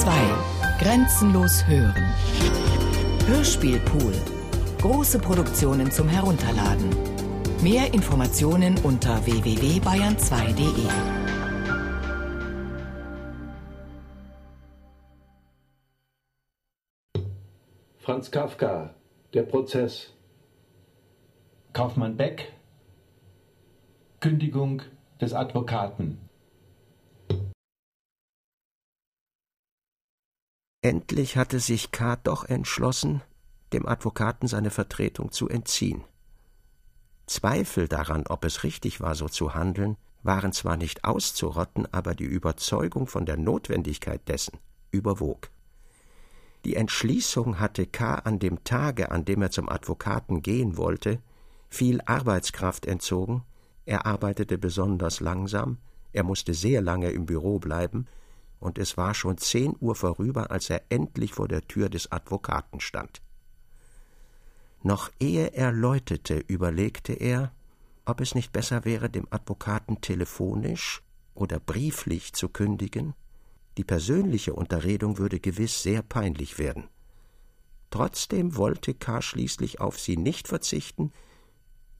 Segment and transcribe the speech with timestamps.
[0.00, 0.10] 2.
[0.78, 2.04] Grenzenlos hören.
[3.26, 4.12] Hörspielpool.
[4.78, 6.90] Große Produktionen zum Herunterladen.
[7.62, 10.86] Mehr Informationen unter www.bayern2.de.
[17.98, 18.94] Franz Kafka,
[19.32, 20.12] der Prozess.
[21.72, 22.52] Kaufmann Beck,
[24.20, 24.82] Kündigung
[25.22, 26.25] des Advokaten.
[30.86, 32.14] Endlich hatte sich K.
[32.14, 33.20] doch entschlossen,
[33.72, 36.04] dem Advokaten seine Vertretung zu entziehen.
[37.26, 42.22] Zweifel daran, ob es richtig war, so zu handeln, waren zwar nicht auszurotten, aber die
[42.22, 44.60] Überzeugung von der Notwendigkeit dessen
[44.92, 45.50] überwog.
[46.64, 48.14] Die Entschließung hatte K.
[48.20, 51.18] an dem Tage, an dem er zum Advokaten gehen wollte,
[51.68, 53.42] viel Arbeitskraft entzogen,
[53.86, 55.78] er arbeitete besonders langsam,
[56.12, 58.06] er musste sehr lange im Büro bleiben,
[58.60, 62.80] und es war schon zehn Uhr vorüber, als er endlich vor der Tür des Advokaten
[62.80, 63.22] stand.
[64.82, 67.52] Noch ehe er läutete, überlegte er,
[68.04, 71.02] ob es nicht besser wäre, dem Advokaten telefonisch
[71.34, 73.14] oder brieflich zu kündigen.
[73.76, 76.88] Die persönliche Unterredung würde gewiss sehr peinlich werden.
[77.90, 79.20] Trotzdem wollte K.
[79.22, 81.12] schließlich auf sie nicht verzichten.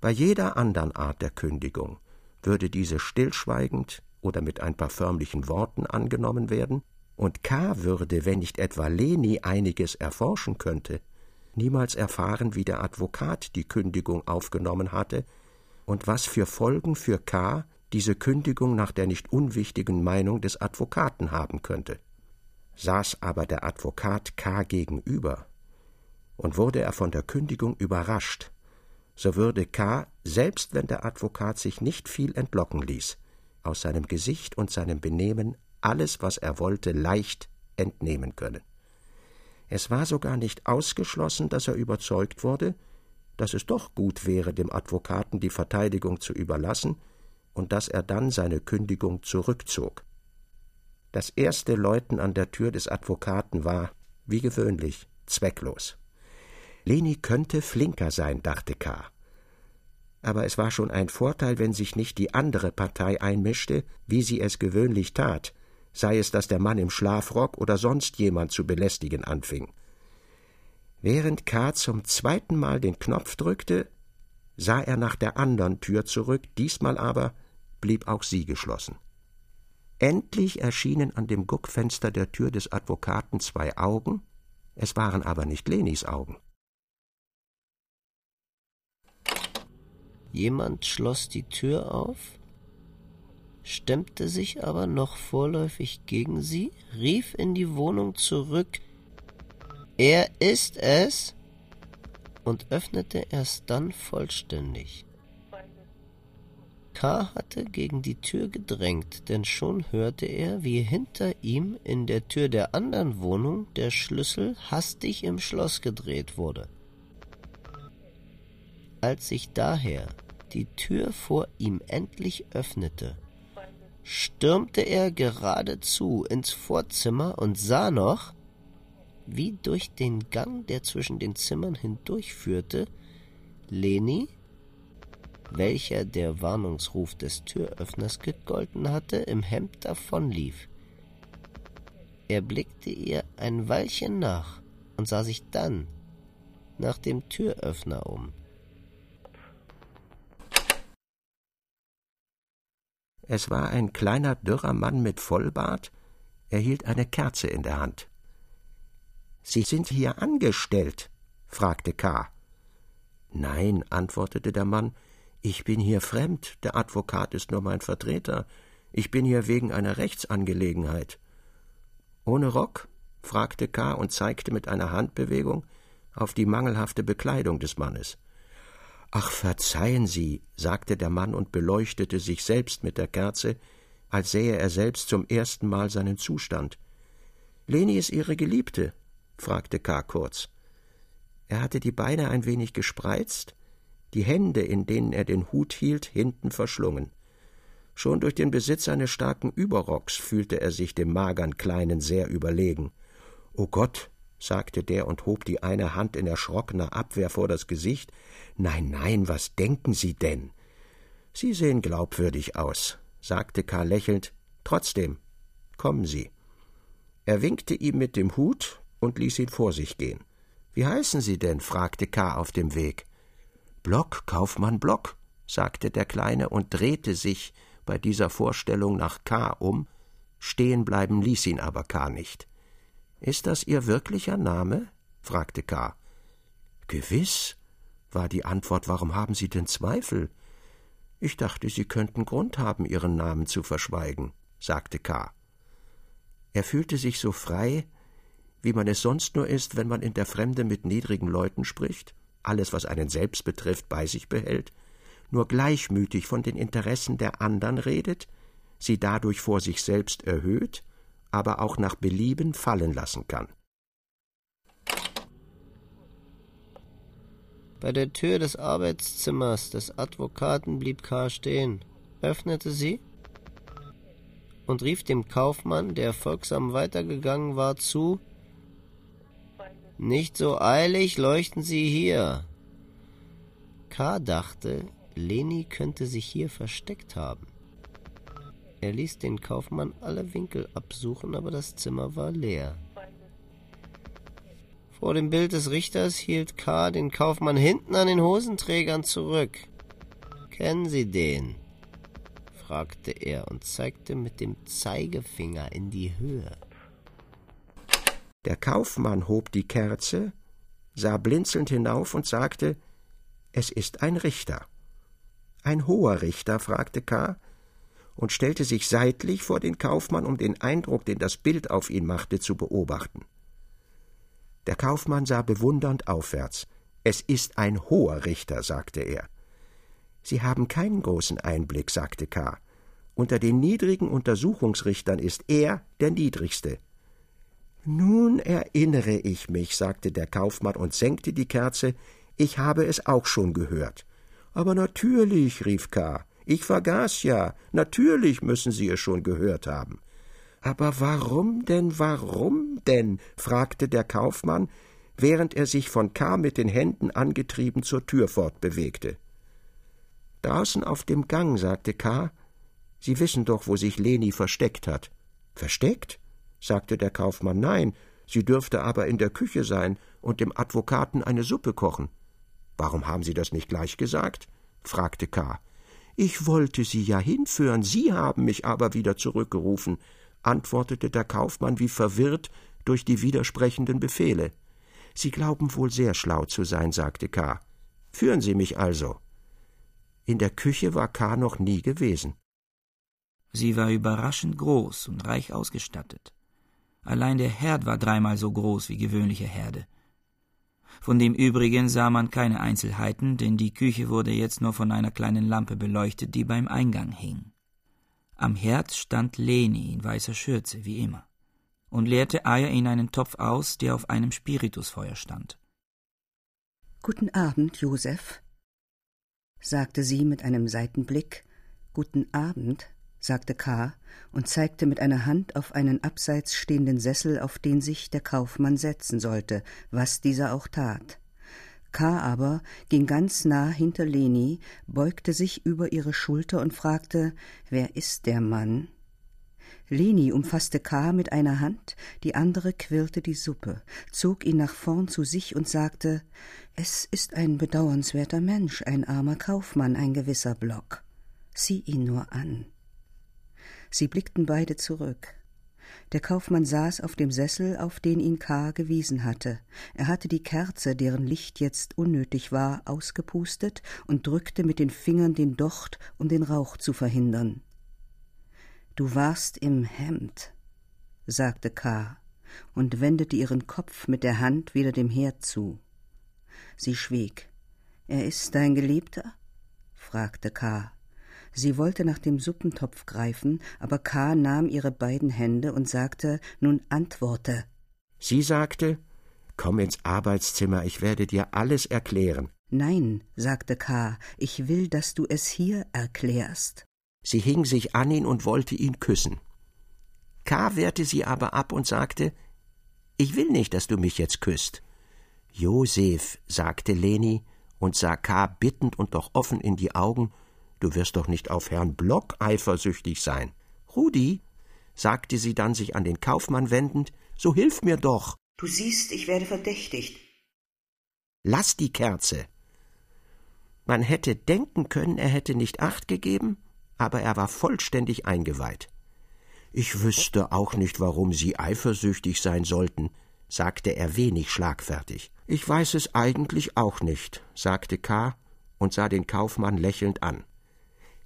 [0.01, 1.99] Bei jeder andern Art der Kündigung
[2.43, 6.83] würde diese stillschweigend oder mit ein paar förmlichen Worten angenommen werden,
[7.17, 7.83] und K.
[7.83, 11.01] würde, wenn nicht etwa Leni einiges erforschen könnte,
[11.55, 15.25] niemals erfahren, wie der Advokat die Kündigung aufgenommen hatte
[15.87, 17.65] und was für Folgen für K.
[17.93, 21.99] diese Kündigung nach der nicht unwichtigen Meinung des Advokaten haben könnte.
[22.77, 24.65] Saß aber der Advokat K.
[24.65, 25.47] gegenüber,
[26.37, 28.53] und wurde er von der Kündigung überrascht,
[29.15, 33.17] so würde K., selbst wenn der Advokat sich nicht viel entlocken ließ,
[33.67, 38.63] aus seinem Gesicht und seinem Benehmen alles, was er wollte, leicht entnehmen können.
[39.69, 42.75] Es war sogar nicht ausgeschlossen, dass er überzeugt wurde,
[43.37, 46.97] dass es doch gut wäre, dem Advokaten die Verteidigung zu überlassen
[47.53, 50.05] und dass er dann seine Kündigung zurückzog.
[51.13, 53.93] Das erste Läuten an der Tür des Advokaten war,
[54.27, 55.97] wie gewöhnlich, zwecklos.
[56.85, 59.11] Leni könnte flinker sein, dachte K
[60.23, 64.41] aber es war schon ein Vorteil, wenn sich nicht die andere Partei einmischte, wie sie
[64.41, 65.53] es gewöhnlich tat,
[65.93, 69.73] sei es, dass der Mann im Schlafrock oder sonst jemand zu belästigen anfing.
[71.01, 71.73] Während K.
[71.73, 73.89] zum zweiten Mal den Knopf drückte,
[74.57, 77.35] sah er nach der andern Tür zurück, diesmal aber
[77.81, 78.97] blieb auch sie geschlossen.
[79.99, 84.23] Endlich erschienen an dem Guckfenster der Tür des Advokaten zwei Augen,
[84.75, 86.37] es waren aber nicht Lenis Augen.
[90.37, 92.19] Jemand schloss die Tür auf,
[93.63, 98.81] stemmte sich aber noch vorläufig gegen sie, rief in die Wohnung zurück
[99.97, 101.35] Er ist es
[102.45, 105.07] und öffnete erst dann vollständig.
[106.93, 107.35] K.
[107.35, 112.51] hatte gegen die Tür gedrängt, denn schon hörte er, wie hinter ihm in der Tür
[112.51, 116.69] der anderen Wohnung der Schlüssel hastig im Schloss gedreht wurde.
[119.01, 120.07] Als sich daher
[120.57, 123.19] die Tür vor ihm endlich öffnete,
[124.03, 128.33] stürmte er geradezu ins Vorzimmer und sah noch,
[129.27, 132.87] wie durch den Gang, der zwischen den Zimmern hindurchführte,
[133.69, 134.29] Leni,
[135.51, 140.69] welcher der Warnungsruf des Türöffners gegolten hatte, im Hemd davonlief.
[142.29, 144.63] Er blickte ihr ein Weilchen nach
[144.97, 145.87] und sah sich dann
[146.79, 148.33] nach dem Türöffner um.
[153.29, 155.91] Es war ein kleiner, dürrer Mann mit Vollbart,
[156.49, 158.09] er hielt eine Kerze in der Hand.
[159.43, 161.11] Sie sind hier angestellt?
[161.49, 162.29] fragte K.
[163.33, 164.95] Nein, antwortete der Mann,
[165.43, 168.47] ich bin hier fremd, der Advokat ist nur mein Vertreter,
[168.93, 171.19] ich bin hier wegen einer Rechtsangelegenheit.
[172.25, 172.89] Ohne Rock?
[173.23, 173.93] fragte K.
[173.93, 175.65] und zeigte mit einer Handbewegung
[176.15, 178.19] auf die mangelhafte Bekleidung des Mannes.
[179.19, 183.57] Ach, verzeihen Sie, sagte der Mann und beleuchtete sich selbst mit der Kerze,
[184.11, 186.79] als sähe er selbst zum ersten Mal seinen Zustand.
[187.67, 188.93] Leni ist Ihre Geliebte?
[189.39, 190.03] fragte K.
[190.03, 190.51] kurz.
[191.49, 193.57] Er hatte die Beine ein wenig gespreizt,
[194.13, 197.11] die Hände, in denen er den Hut hielt, hinten verschlungen.
[197.95, 202.93] Schon durch den Besitz eines starken Überrocks fühlte er sich dem magern Kleinen sehr überlegen.
[203.55, 208.13] O Gott, sagte der und hob die eine Hand in erschrockener Abwehr vor das Gesicht.
[208.57, 210.51] Nein, nein, was denken Sie denn?
[211.33, 214.33] Sie sehen glaubwürdig aus, sagte Karl lächelnd.
[214.65, 215.19] Trotzdem,
[215.77, 216.31] kommen Sie.
[217.25, 220.21] Er winkte ihm mit dem Hut und ließ ihn vor sich gehen.
[220.73, 221.61] Wie heißen Sie denn?
[221.61, 222.37] fragte K.
[222.37, 223.07] auf dem Weg.
[223.83, 225.17] Block, Kaufmann Block,
[225.47, 227.53] sagte der Kleine und drehte sich
[227.85, 229.51] bei dieser Vorstellung nach K.
[229.59, 229.87] um.
[230.39, 232.11] Stehen bleiben ließ ihn aber K.
[232.11, 232.47] nicht.
[233.21, 234.89] Ist das Ihr wirklicher Name?
[235.21, 235.97] fragte K.
[236.87, 237.57] Gewiss,
[238.13, 238.89] war die Antwort.
[238.89, 240.31] Warum haben Sie denn Zweifel?
[241.19, 245.33] Ich dachte, Sie könnten Grund haben, Ihren Namen zu verschweigen, sagte K.
[246.53, 247.87] Er fühlte sich so frei,
[248.63, 252.15] wie man es sonst nur ist, wenn man in der Fremde mit niedrigen Leuten spricht,
[252.43, 254.73] alles, was einen selbst betrifft, bei sich behält,
[255.31, 258.29] nur gleichmütig von den Interessen der anderen redet,
[258.79, 260.85] sie dadurch vor sich selbst erhöht,
[261.37, 263.49] aber auch nach Belieben fallen lassen kann.
[267.79, 271.29] Bei der Tür des Arbeitszimmers des Advokaten blieb K.
[271.29, 271.85] stehen,
[272.23, 273.01] öffnete sie
[274.67, 278.19] und rief dem Kaufmann, der folgsam weitergegangen war, zu
[279.99, 282.47] Nicht so eilig leuchten Sie hier.
[283.91, 284.19] K.
[284.21, 287.47] dachte, Leni könnte sich hier versteckt haben.
[288.87, 292.79] Er ließ den Kaufmann alle Winkel absuchen, aber das Zimmer war leer.
[294.93, 296.93] Vor dem Bild des Richters hielt K.
[296.93, 299.59] den Kaufmann hinten an den Hosenträgern zurück.
[300.51, 301.57] Kennen Sie den?
[302.65, 306.57] fragte er und zeigte mit dem Zeigefinger in die Höhe.
[308.45, 310.33] Der Kaufmann hob die Kerze,
[310.95, 312.77] sah blinzelnd hinauf und sagte
[313.51, 314.65] Es ist ein Richter.
[315.65, 316.61] Ein hoher Richter?
[316.61, 317.37] fragte K.
[318.17, 322.07] und stellte sich seitlich vor den Kaufmann, um den Eindruck, den das Bild auf ihn
[322.07, 323.25] machte, zu beobachten.
[324.67, 326.67] Der Kaufmann sah bewundernd aufwärts.
[327.05, 329.29] Es ist ein hoher Richter, sagte er.
[330.23, 332.59] Sie haben keinen großen Einblick, sagte K.
[333.15, 336.79] Unter den niedrigen Untersuchungsrichtern ist er der niedrigste.
[337.85, 341.95] Nun erinnere ich mich, sagte der Kaufmann und senkte die Kerze,
[342.37, 344.05] ich habe es auch schon gehört.
[344.53, 346.25] Aber natürlich, rief K.
[346.47, 349.99] Ich vergaß ja, natürlich müssen Sie es schon gehört haben.
[350.63, 353.19] Aber warum denn, warum denn?
[353.37, 354.69] fragte der Kaufmann,
[355.17, 356.37] während er sich von K.
[356.37, 359.19] mit den Händen angetrieben zur Tür fortbewegte.
[360.43, 362.31] Draußen auf dem Gang, sagte K.
[363.01, 365.11] Sie wissen doch, wo sich Leni versteckt hat.
[365.55, 366.21] Versteckt?
[366.61, 367.59] sagte der Kaufmann.
[367.59, 367.93] Nein,
[368.27, 372.09] sie dürfte aber in der Küche sein und dem Advokaten eine Suppe kochen.
[372.77, 374.47] Warum haben Sie das nicht gleich gesagt?
[374.85, 375.59] fragte K.
[376.17, 379.99] Ich wollte Sie ja hinführen, Sie haben mich aber wieder zurückgerufen
[380.47, 382.51] antwortete der Kaufmann wie verwirrt
[382.85, 384.53] durch die widersprechenden Befehle.
[385.15, 387.61] Sie glauben wohl sehr schlau zu sein, sagte K.
[388.13, 389.17] Führen Sie mich also.
[390.25, 391.37] In der Küche war K.
[391.37, 392.35] noch nie gewesen.
[393.53, 396.33] Sie war überraschend groß und reich ausgestattet.
[397.03, 399.87] Allein der Herd war dreimal so groß wie gewöhnliche Herde.
[401.01, 405.11] Von dem übrigen sah man keine Einzelheiten, denn die Küche wurde jetzt nur von einer
[405.11, 407.53] kleinen Lampe beleuchtet, die beim Eingang hing.
[408.35, 411.27] Am Herd stand Leni in weißer Schürze, wie immer,
[411.89, 415.59] und leerte Eier in einen Topf aus, der auf einem Spiritusfeuer stand.
[417.03, 418.43] Guten Abend, Josef,
[419.61, 421.45] sagte sie mit einem Seitenblick.
[421.93, 422.91] Guten Abend,
[423.27, 423.93] sagte K.
[424.31, 428.77] und zeigte mit einer Hand auf einen abseits stehenden Sessel, auf den sich der Kaufmann
[428.77, 431.19] setzen sollte, was dieser auch tat.
[431.91, 432.21] K.
[432.21, 437.35] aber ging ganz nah hinter Leni, beugte sich über ihre Schulter und fragte
[437.69, 438.89] Wer ist der Mann?
[439.89, 441.13] Leni umfasste K.
[441.13, 445.69] mit einer Hand, die andere quirlte die Suppe, zog ihn nach vorn zu sich und
[445.69, 446.23] sagte
[446.75, 451.03] Es ist ein bedauernswerter Mensch, ein armer Kaufmann, ein gewisser Block.
[451.55, 452.67] Sieh ihn nur an.
[453.91, 455.35] Sie blickten beide zurück.
[456.13, 458.71] Der Kaufmann saß auf dem Sessel, auf den ihn K.
[458.73, 459.61] gewiesen hatte.
[459.95, 465.35] Er hatte die Kerze, deren Licht jetzt unnötig war, ausgepustet und drückte mit den Fingern
[465.35, 467.63] den Docht, um den Rauch zu verhindern.
[468.95, 470.55] Du warst im Hemd,
[471.27, 472.17] sagte K.
[472.75, 475.79] und wendete ihren Kopf mit der Hand wieder dem Herd zu.
[476.77, 477.49] Sie schwieg.
[478.07, 479.35] Er ist dein Geliebter?
[479.93, 480.93] fragte K.
[481.59, 484.35] Sie wollte nach dem Suppentopf greifen, aber K.
[484.35, 487.65] nahm ihre beiden Hände und sagte Nun antworte.
[488.19, 488.99] Sie sagte
[489.57, 492.51] Komm ins Arbeitszimmer, ich werde dir alles erklären.
[492.69, 496.85] Nein, sagte K., ich will, dass du es hier erklärst.
[497.23, 499.41] Sie hing sich an ihn und wollte ihn küssen.
[500.45, 500.77] K.
[500.77, 502.35] wehrte sie aber ab und sagte
[503.17, 504.83] Ich will nicht, dass du mich jetzt küsst.
[505.53, 507.45] Josef, sagte Leni
[507.79, 508.47] und sah K.
[508.47, 510.35] bittend und doch offen in die Augen
[510.81, 513.53] Du wirst doch nicht auf Herrn Block eifersüchtig sein.
[513.95, 514.43] Rudi,
[514.95, 518.37] sagte sie dann sich an den Kaufmann wendend, so hilf mir doch.
[518.59, 520.19] Du siehst, ich werde verdächtigt.
[521.45, 522.47] Lass die Kerze.
[523.85, 526.57] Man hätte denken können, er hätte nicht acht gegeben,
[526.99, 528.89] aber er war vollständig eingeweiht.
[529.73, 533.11] Ich wüsste auch nicht, warum Sie eifersüchtig sein sollten,
[533.49, 535.31] sagte er wenig schlagfertig.
[535.47, 538.37] Ich weiß es eigentlich auch nicht, sagte K.
[538.79, 540.45] und sah den Kaufmann lächelnd an.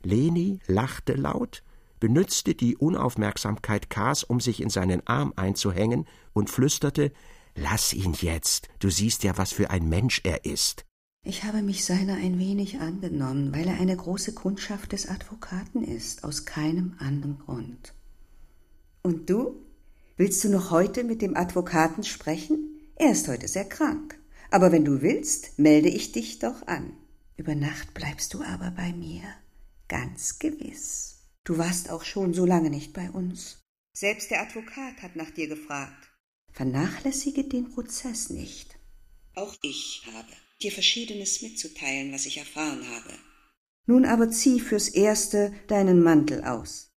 [0.03, 1.63] Leni lachte laut,
[2.01, 7.13] benützte die Unaufmerksamkeit Ks, um sich in seinen Arm einzuhängen, und flüsterte
[7.55, 10.87] Lass ihn jetzt, du siehst ja, was für ein Mensch er ist.
[11.23, 16.25] Ich habe mich seiner ein wenig angenommen, weil er eine große Kundschaft des Advokaten ist,
[16.25, 17.93] aus keinem anderen Grund.
[19.03, 19.57] Und du?
[20.17, 22.81] Willst du noch heute mit dem Advokaten sprechen?
[22.97, 24.19] Er ist heute sehr krank.
[24.51, 26.93] Aber wenn du willst, melde ich dich doch an.
[27.37, 29.23] Über Nacht bleibst du aber bei mir.
[29.91, 31.17] Ganz gewiss.
[31.43, 33.59] Du warst auch schon so lange nicht bei uns.
[33.93, 36.13] Selbst der Advokat hat nach dir gefragt.
[36.53, 38.79] Vernachlässige den Prozess nicht.
[39.35, 40.29] Auch ich habe
[40.63, 43.19] dir Verschiedenes mitzuteilen, was ich erfahren habe.
[43.87, 46.93] Nun aber zieh fürs Erste deinen Mantel aus.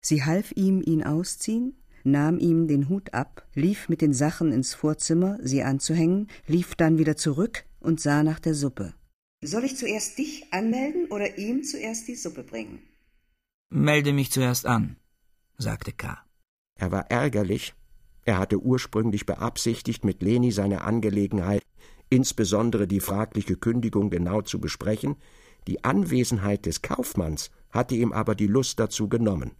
[0.00, 4.74] Sie half ihm, ihn ausziehen, nahm ihm den Hut ab, lief mit den Sachen ins
[4.74, 8.92] Vorzimmer, sie anzuhängen, lief dann wieder zurück und sah nach der Suppe.
[9.44, 12.80] Soll ich zuerst dich anmelden oder ihm zuerst die Suppe bringen?
[13.70, 14.96] Melde mich zuerst an,
[15.58, 16.18] sagte K.
[16.76, 17.74] Er war ärgerlich.
[18.24, 21.62] Er hatte ursprünglich beabsichtigt, mit Leni seine Angelegenheit
[22.10, 25.16] insbesondere die fragliche Kündigung genau zu besprechen,
[25.66, 29.52] die Anwesenheit des Kaufmanns hatte ihm aber die Lust dazu genommen.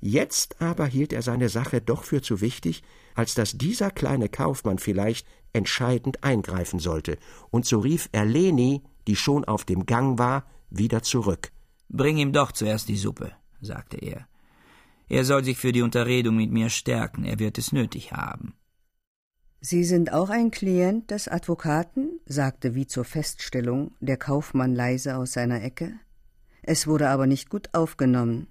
[0.00, 2.82] Jetzt aber hielt er seine Sache doch für zu wichtig,
[3.14, 7.18] als dass dieser kleine Kaufmann vielleicht entscheidend eingreifen sollte,
[7.50, 11.50] und so rief er Leni, die schon auf dem Gang war, wieder zurück.
[11.88, 14.26] Bring ihm doch zuerst die Suppe, sagte er.
[15.08, 18.54] Er soll sich für die Unterredung mit mir stärken, er wird es nötig haben.
[19.60, 22.20] Sie sind auch ein Klient des Advokaten?
[22.26, 25.94] sagte wie zur Feststellung der Kaufmann leise aus seiner Ecke.
[26.62, 28.46] Es wurde aber nicht gut aufgenommen.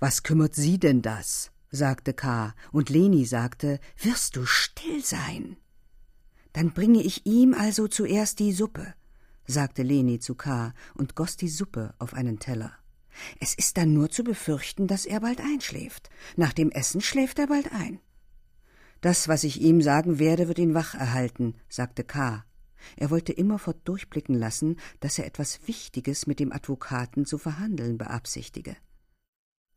[0.00, 1.52] Was kümmert Sie denn das?
[1.70, 2.54] sagte K.
[2.72, 5.56] und Leni sagte, wirst du still sein?
[6.54, 8.94] Dann bringe ich ihm also zuerst die Suppe,
[9.46, 10.72] sagte Leni zu K.
[10.94, 12.72] und goss die Suppe auf einen Teller.
[13.40, 16.10] Es ist dann nur zu befürchten, dass er bald einschläft.
[16.36, 18.00] Nach dem Essen schläft er bald ein.
[19.00, 22.44] Das, was ich ihm sagen werde, wird ihn wach erhalten, sagte K.
[22.96, 28.76] Er wollte immerfort durchblicken lassen, dass er etwas Wichtiges mit dem Advokaten zu verhandeln beabsichtige.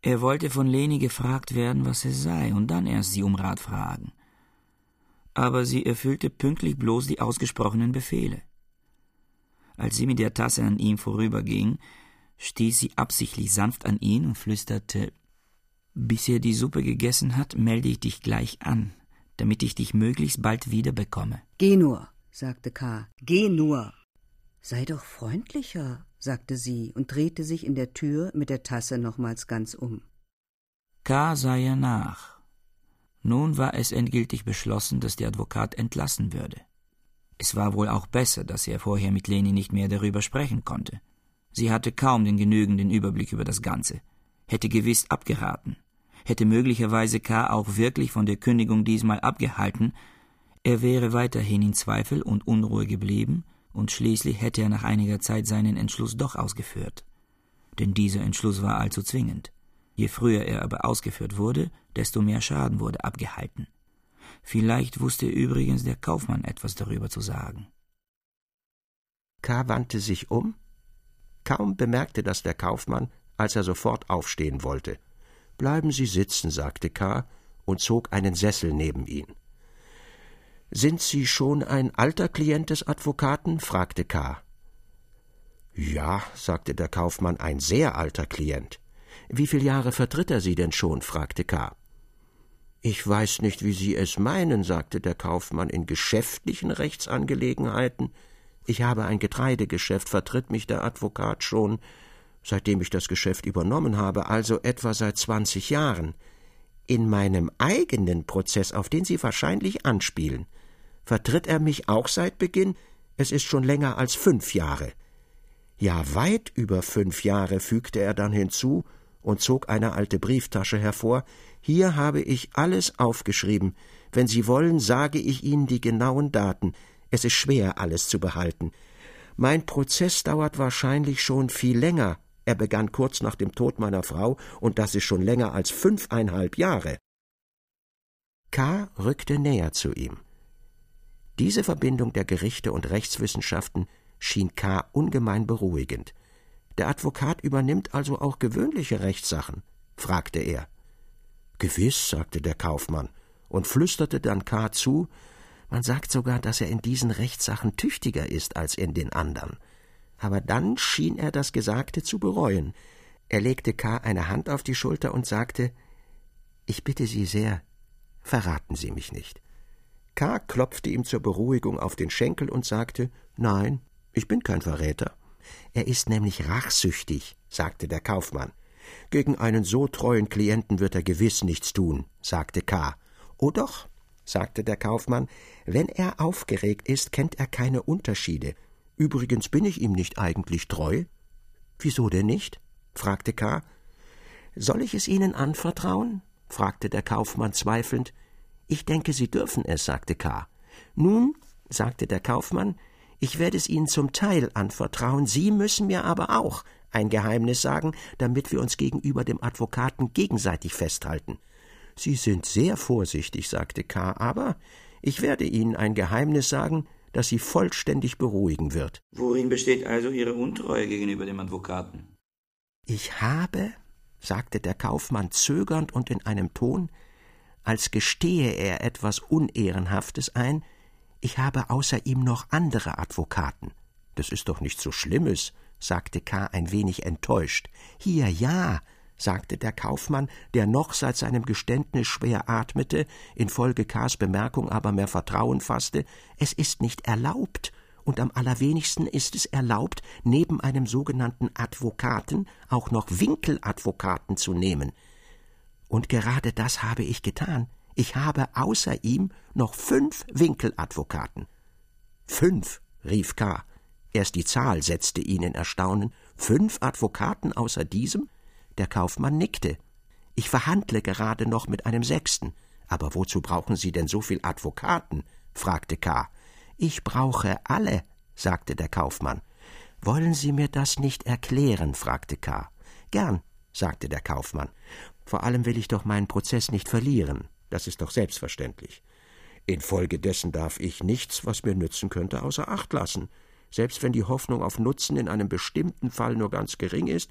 [0.02, 3.60] Er wollte von Leni gefragt werden, was es sei, und dann erst sie um Rat
[3.60, 4.14] fragen.
[5.38, 8.42] Aber sie erfüllte pünktlich bloß die ausgesprochenen Befehle.
[9.78, 11.78] Als sie mit der Tasse an ihm vorüberging,
[12.38, 15.14] stieß sie absichtlich sanft an ihn und flüsterte
[15.94, 18.94] Bis er die Suppe gegessen hat, melde ich dich gleich an
[19.38, 21.42] damit ich dich möglichst bald wieder bekomme.
[21.58, 23.08] Geh nur, sagte K.
[23.22, 23.94] Geh nur.
[24.62, 29.48] Sei doch freundlicher, sagte sie und drehte sich in der Tür mit der Tasse nochmals
[29.48, 30.02] ganz um.
[31.04, 31.36] K.
[31.36, 32.37] sah ihr nach.
[33.28, 36.62] Nun war es endgültig beschlossen, dass der Advokat entlassen würde.
[37.38, 41.02] Es war wohl auch besser, dass er vorher mit Leni nicht mehr darüber sprechen konnte.
[41.52, 44.02] Sie hatte kaum den genügenden Überblick über das Ganze,
[44.48, 45.76] hätte gewiss abgeraten
[46.28, 47.50] hätte möglicherweise K.
[47.50, 49.94] auch wirklich von der Kündigung diesmal abgehalten,
[50.64, 55.48] er wäre weiterhin in Zweifel und Unruhe geblieben, und schließlich hätte er nach einiger Zeit
[55.48, 57.06] seinen Entschluss doch ausgeführt.
[57.80, 59.54] Denn dieser Entschluss war allzu zwingend.
[59.96, 63.68] Je früher er aber ausgeführt wurde, desto mehr Schaden wurde abgehalten.
[64.44, 67.68] Vielleicht wusste übrigens der Kaufmann etwas darüber zu sagen.
[69.42, 69.68] K.
[69.68, 70.56] wandte sich um.
[71.44, 75.00] Kaum bemerkte das der Kaufmann, als er sofort aufstehen wollte.
[75.58, 77.28] Bleiben Sie sitzen, sagte K.
[77.66, 79.28] und zog einen Sessel neben ihn.
[80.70, 83.60] Sind Sie schon ein alter Klient des Advokaten?
[83.60, 84.42] fragte K.
[85.74, 88.80] Ja, sagte der Kaufmann, ein sehr alter Klient.
[89.30, 91.02] Wie viele Jahre vertritt er Sie denn schon?
[91.02, 91.76] fragte K.
[92.82, 98.12] Ich weiß nicht, wie Sie es meinen, sagte der Kaufmann, in geschäftlichen Rechtsangelegenheiten.
[98.66, 101.80] Ich habe ein Getreidegeschäft, vertritt mich der Advokat schon
[102.48, 106.14] seitdem ich das Geschäft übernommen habe, also etwa seit zwanzig Jahren.
[106.86, 110.46] In meinem eigenen Prozess, auf den Sie wahrscheinlich anspielen,
[111.04, 112.76] vertritt er mich auch seit Beginn,
[113.18, 114.94] es ist schon länger als fünf Jahre.
[115.78, 118.86] Ja, weit über fünf Jahre, fügte er dann hinzu
[119.22, 121.24] und zog eine alte Brieftasche hervor.
[121.62, 123.76] Hier habe ich alles aufgeschrieben.
[124.12, 126.74] Wenn Sie wollen, sage ich Ihnen die genauen Daten.
[127.10, 128.72] Es ist schwer, alles zu behalten.
[129.36, 134.38] Mein Prozess dauert wahrscheinlich schon viel länger Er begann kurz nach dem Tod meiner Frau,
[134.62, 136.98] und das ist schon länger als fünfeinhalb Jahre.
[138.52, 138.90] K.
[138.98, 140.18] rückte näher zu ihm.
[141.40, 144.88] Diese Verbindung der Gerichte und Rechtswissenschaften schien K.
[144.94, 146.14] ungemein beruhigend.
[146.78, 149.64] Der Advokat übernimmt also auch gewöhnliche Rechtssachen?
[149.96, 150.68] fragte er.
[151.58, 153.10] Gewiss, sagte der Kaufmann
[153.50, 154.72] und flüsterte dann K.
[154.72, 155.08] zu,
[155.70, 159.58] man sagt sogar, dass er in diesen Rechtssachen tüchtiger ist als in den anderen.
[160.18, 162.74] Aber dann schien er das Gesagte zu bereuen.
[163.28, 163.98] Er legte K.
[163.98, 165.72] eine Hand auf die Schulter und sagte
[166.66, 167.62] Ich bitte Sie sehr,
[168.22, 169.42] verraten Sie mich nicht.
[170.16, 170.40] K.
[170.40, 173.82] klopfte ihm zur Beruhigung auf den Schenkel und sagte Nein,
[174.14, 175.17] ich bin kein Verräter.
[175.74, 178.52] Er ist nämlich rachsüchtig, sagte der Kaufmann.
[179.10, 182.96] Gegen einen so treuen Klienten wird er gewiss nichts tun, sagte K.
[183.38, 183.88] Oh doch,
[184.26, 185.28] sagte der Kaufmann,
[185.66, 188.56] wenn er aufgeregt ist, kennt er keine Unterschiede.
[188.96, 191.04] Übrigens bin ich ihm nicht eigentlich treu.
[191.80, 192.60] Wieso denn nicht?
[192.96, 193.62] fragte K.
[194.56, 196.22] Soll ich es Ihnen anvertrauen?
[196.50, 198.14] fragte der Kaufmann zweifelnd.
[198.68, 200.48] Ich denke, Sie dürfen es, sagte K.
[200.96, 201.36] Nun,
[201.70, 202.76] sagte der Kaufmann,
[203.20, 207.94] ich werde es Ihnen zum Teil anvertrauen, Sie müssen mir aber auch ein Geheimnis sagen,
[208.18, 211.40] damit wir uns gegenüber dem Advokaten gegenseitig festhalten.
[211.96, 214.56] Sie sind sehr vorsichtig, sagte K., aber
[215.02, 219.02] ich werde Ihnen ein Geheimnis sagen, das Sie vollständig beruhigen wird.
[219.16, 222.16] Worin besteht also Ihre Untreue gegenüber dem Advokaten?
[222.86, 223.72] Ich habe,
[224.20, 226.90] sagte der Kaufmann zögernd und in einem Ton,
[227.64, 230.64] als gestehe er etwas Unehrenhaftes ein,
[231.20, 233.72] ich habe außer ihm noch andere Advokaten.
[234.16, 236.46] Das ist doch nichts so Schlimmes, sagte K.
[236.48, 237.70] ein wenig enttäuscht.
[237.98, 238.82] Hier ja,
[239.18, 243.06] sagte der Kaufmann, der noch seit seinem Geständnis schwer atmete,
[243.36, 246.06] infolge K.s Bemerkung aber mehr Vertrauen fasste,
[246.38, 247.72] es ist nicht erlaubt,
[248.04, 254.94] und am allerwenigsten ist es erlaubt, neben einem sogenannten Advokaten auch noch Winkeladvokaten zu nehmen.
[255.90, 257.68] Und gerade das habe ich getan.
[258.00, 261.48] Ich habe außer ihm noch fünf Winkeladvokaten.
[262.28, 263.64] Fünf, rief K.
[264.14, 266.14] Erst die Zahl setzte ihn in Erstaunen.
[266.36, 268.30] Fünf Advokaten außer diesem?
[268.78, 269.80] Der Kaufmann nickte.
[270.36, 272.54] Ich verhandle gerade noch mit einem Sechsten.
[272.88, 275.24] Aber wozu brauchen Sie denn so viel Advokaten?
[275.56, 276.30] fragte K.
[276.78, 278.04] Ich brauche alle,
[278.36, 279.42] sagte der Kaufmann.
[280.04, 281.96] Wollen Sie mir das nicht erklären?
[281.96, 282.70] fragte K.
[283.10, 283.42] Gern,
[283.74, 284.70] sagte der Kaufmann.
[285.26, 287.50] Vor allem will ich doch meinen Prozess nicht verlieren.
[287.70, 289.02] Das ist doch selbstverständlich.
[289.66, 293.30] Infolgedessen darf ich nichts, was mir nützen könnte, außer Acht lassen.
[293.70, 297.30] Selbst wenn die Hoffnung auf Nutzen in einem bestimmten Fall nur ganz gering ist,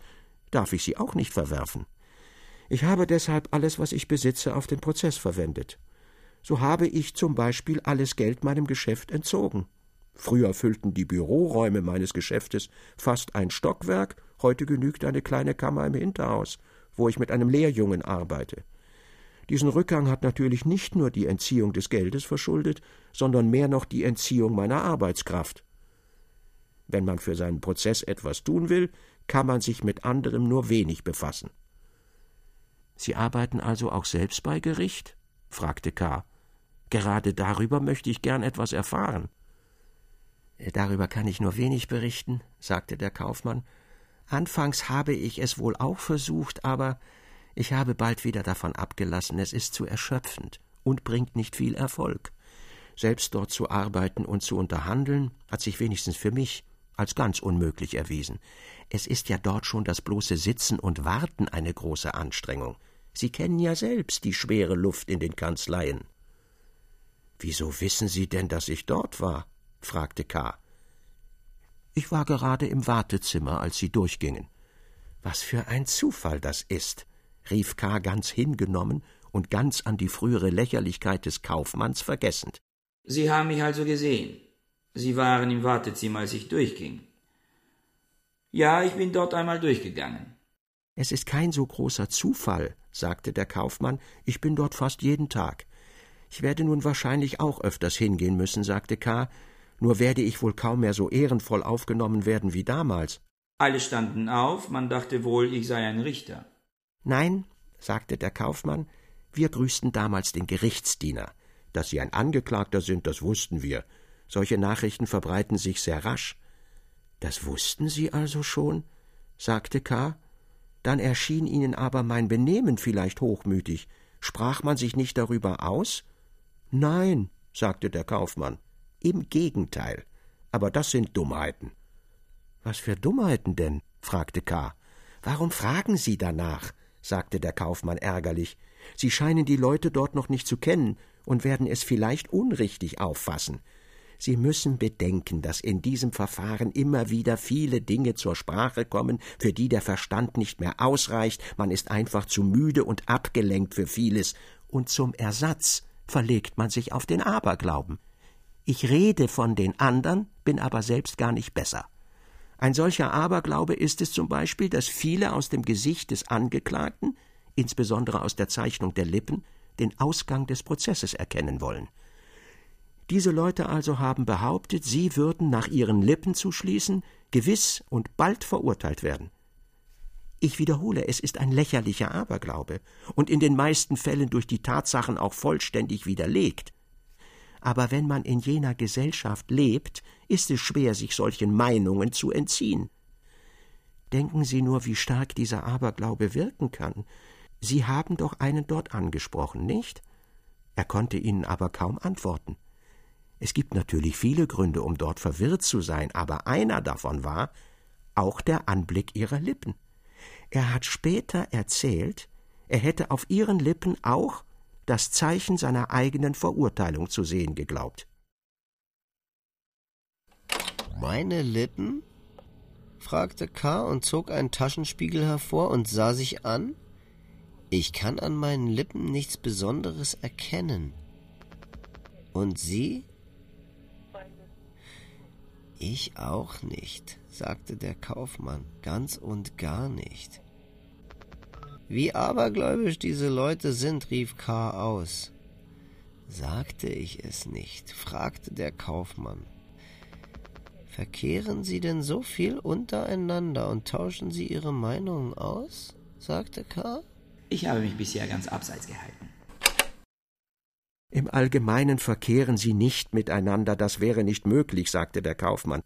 [0.50, 1.86] darf ich sie auch nicht verwerfen.
[2.68, 5.78] Ich habe deshalb alles, was ich besitze, auf den Prozess verwendet.
[6.42, 9.66] So habe ich zum Beispiel alles Geld meinem Geschäft entzogen.
[10.14, 15.94] Früher füllten die Büroräume meines Geschäftes fast ein Stockwerk, heute genügt eine kleine Kammer im
[15.94, 16.58] Hinterhaus,
[16.96, 18.64] wo ich mit einem Lehrjungen arbeite.
[19.48, 22.80] Diesen Rückgang hat natürlich nicht nur die Entziehung des Geldes verschuldet,
[23.12, 25.64] sondern mehr noch die Entziehung meiner Arbeitskraft.
[26.88, 28.90] Wenn man für seinen Prozess etwas tun will,
[29.26, 31.50] kann man sich mit anderem nur wenig befassen.
[32.96, 35.16] Sie arbeiten also auch selbst bei Gericht?
[35.48, 36.24] fragte K.
[36.90, 39.28] Gerade darüber möchte ich gern etwas erfahren.
[40.72, 43.64] Darüber kann ich nur wenig berichten, sagte der Kaufmann.
[44.26, 46.98] Anfangs habe ich es wohl auch versucht, aber
[47.56, 52.30] ich habe bald wieder davon abgelassen, es ist zu erschöpfend und bringt nicht viel Erfolg.
[52.94, 56.64] Selbst dort zu arbeiten und zu unterhandeln, hat sich wenigstens für mich
[56.96, 58.38] als ganz unmöglich erwiesen.
[58.90, 62.76] Es ist ja dort schon das bloße Sitzen und Warten eine große Anstrengung.
[63.14, 66.04] Sie kennen ja selbst die schwere Luft in den Kanzleien.
[67.38, 69.46] Wieso wissen Sie denn, dass ich dort war?
[69.80, 70.58] fragte K.
[71.94, 74.48] Ich war gerade im Wartezimmer, als Sie durchgingen.
[75.22, 77.06] Was für ein Zufall das ist,
[77.50, 77.98] rief K.
[77.98, 82.58] ganz hingenommen und ganz an die frühere Lächerlichkeit des Kaufmanns vergessend.
[83.04, 84.36] Sie haben mich also gesehen.
[84.94, 87.00] Sie waren im Wartezimmer, als ich durchging.
[88.50, 90.34] Ja, ich bin dort einmal durchgegangen.
[90.94, 95.66] Es ist kein so großer Zufall, sagte der Kaufmann, ich bin dort fast jeden Tag.
[96.30, 99.28] Ich werde nun wahrscheinlich auch öfters hingehen müssen, sagte K.,
[99.78, 103.20] nur werde ich wohl kaum mehr so ehrenvoll aufgenommen werden wie damals.
[103.58, 106.46] Alle standen auf, man dachte wohl, ich sei ein Richter.
[107.06, 107.44] Nein,
[107.78, 108.88] sagte der Kaufmann,
[109.32, 111.32] wir grüßten damals den Gerichtsdiener.
[111.72, 113.84] Dass Sie ein Angeklagter sind, das wussten wir.
[114.26, 116.36] Solche Nachrichten verbreiten sich sehr rasch.
[117.20, 118.82] Das wussten Sie also schon?
[119.38, 120.18] sagte K.
[120.82, 123.86] Dann erschien Ihnen aber mein Benehmen vielleicht hochmütig.
[124.18, 126.02] Sprach man sich nicht darüber aus?
[126.72, 128.58] Nein, sagte der Kaufmann.
[128.98, 130.04] Im Gegenteil.
[130.50, 131.70] Aber das sind Dummheiten.
[132.64, 133.82] Was für Dummheiten denn?
[134.00, 134.74] fragte K.
[135.22, 136.72] Warum fragen Sie danach?
[137.08, 138.56] Sagte der Kaufmann ärgerlich.
[138.96, 143.60] Sie scheinen die Leute dort noch nicht zu kennen und werden es vielleicht unrichtig auffassen.
[144.18, 149.52] Sie müssen bedenken, dass in diesem Verfahren immer wieder viele Dinge zur Sprache kommen, für
[149.52, 154.34] die der Verstand nicht mehr ausreicht, man ist einfach zu müde und abgelenkt für vieles,
[154.68, 157.98] und zum Ersatz verlegt man sich auf den Aberglauben.
[158.64, 161.86] Ich rede von den anderen, bin aber selbst gar nicht besser.
[162.58, 167.16] Ein solcher Aberglaube ist es zum Beispiel, dass viele aus dem Gesicht des Angeklagten,
[167.54, 169.44] insbesondere aus der Zeichnung der Lippen,
[169.78, 171.88] den Ausgang des Prozesses erkennen wollen.
[173.10, 178.42] Diese Leute also haben behauptet, sie würden nach ihren Lippen zu schließen gewiss und bald
[178.42, 179.30] verurteilt werden.
[180.40, 182.80] Ich wiederhole, es ist ein lächerlicher Aberglaube
[183.14, 186.72] und in den meisten Fällen durch die Tatsachen auch vollständig widerlegt.
[187.60, 192.90] Aber wenn man in jener Gesellschaft lebt, ist es schwer, sich solchen Meinungen zu entziehen.
[194.12, 197.04] Denken Sie nur, wie stark dieser Aberglaube wirken kann.
[197.60, 200.02] Sie haben doch einen dort angesprochen, nicht?
[200.76, 202.56] Er konnte Ihnen aber kaum antworten.
[203.38, 207.50] Es gibt natürlich viele Gründe, um dort verwirrt zu sein, aber einer davon war
[208.14, 209.74] auch der Anblick ihrer Lippen.
[210.50, 212.28] Er hat später erzählt,
[212.68, 214.44] er hätte auf ihren Lippen auch
[214.86, 218.06] das Zeichen seiner eigenen Verurteilung zu sehen geglaubt.
[221.00, 222.02] Meine Lippen?
[222.98, 223.84] fragte K.
[223.84, 226.74] und zog einen Taschenspiegel hervor und sah sich an.
[227.68, 230.94] Ich kann an meinen Lippen nichts Besonderes erkennen.
[232.32, 233.04] Und Sie?
[235.78, 240.40] Ich auch nicht, sagte der Kaufmann, ganz und gar nicht.
[241.88, 244.70] Wie abergläubisch diese Leute sind, rief K.
[244.70, 245.32] aus.
[246.26, 249.44] Sagte ich es nicht, fragte der Kaufmann.
[250.96, 255.94] Verkehren Sie denn so viel untereinander und tauschen Sie Ihre Meinungen aus?
[256.18, 257.02] sagte K.
[257.50, 259.28] Ich habe mich bisher ganz abseits gehalten.
[261.12, 265.82] Im Allgemeinen verkehren sie nicht miteinander, das wäre nicht möglich, sagte der Kaufmann.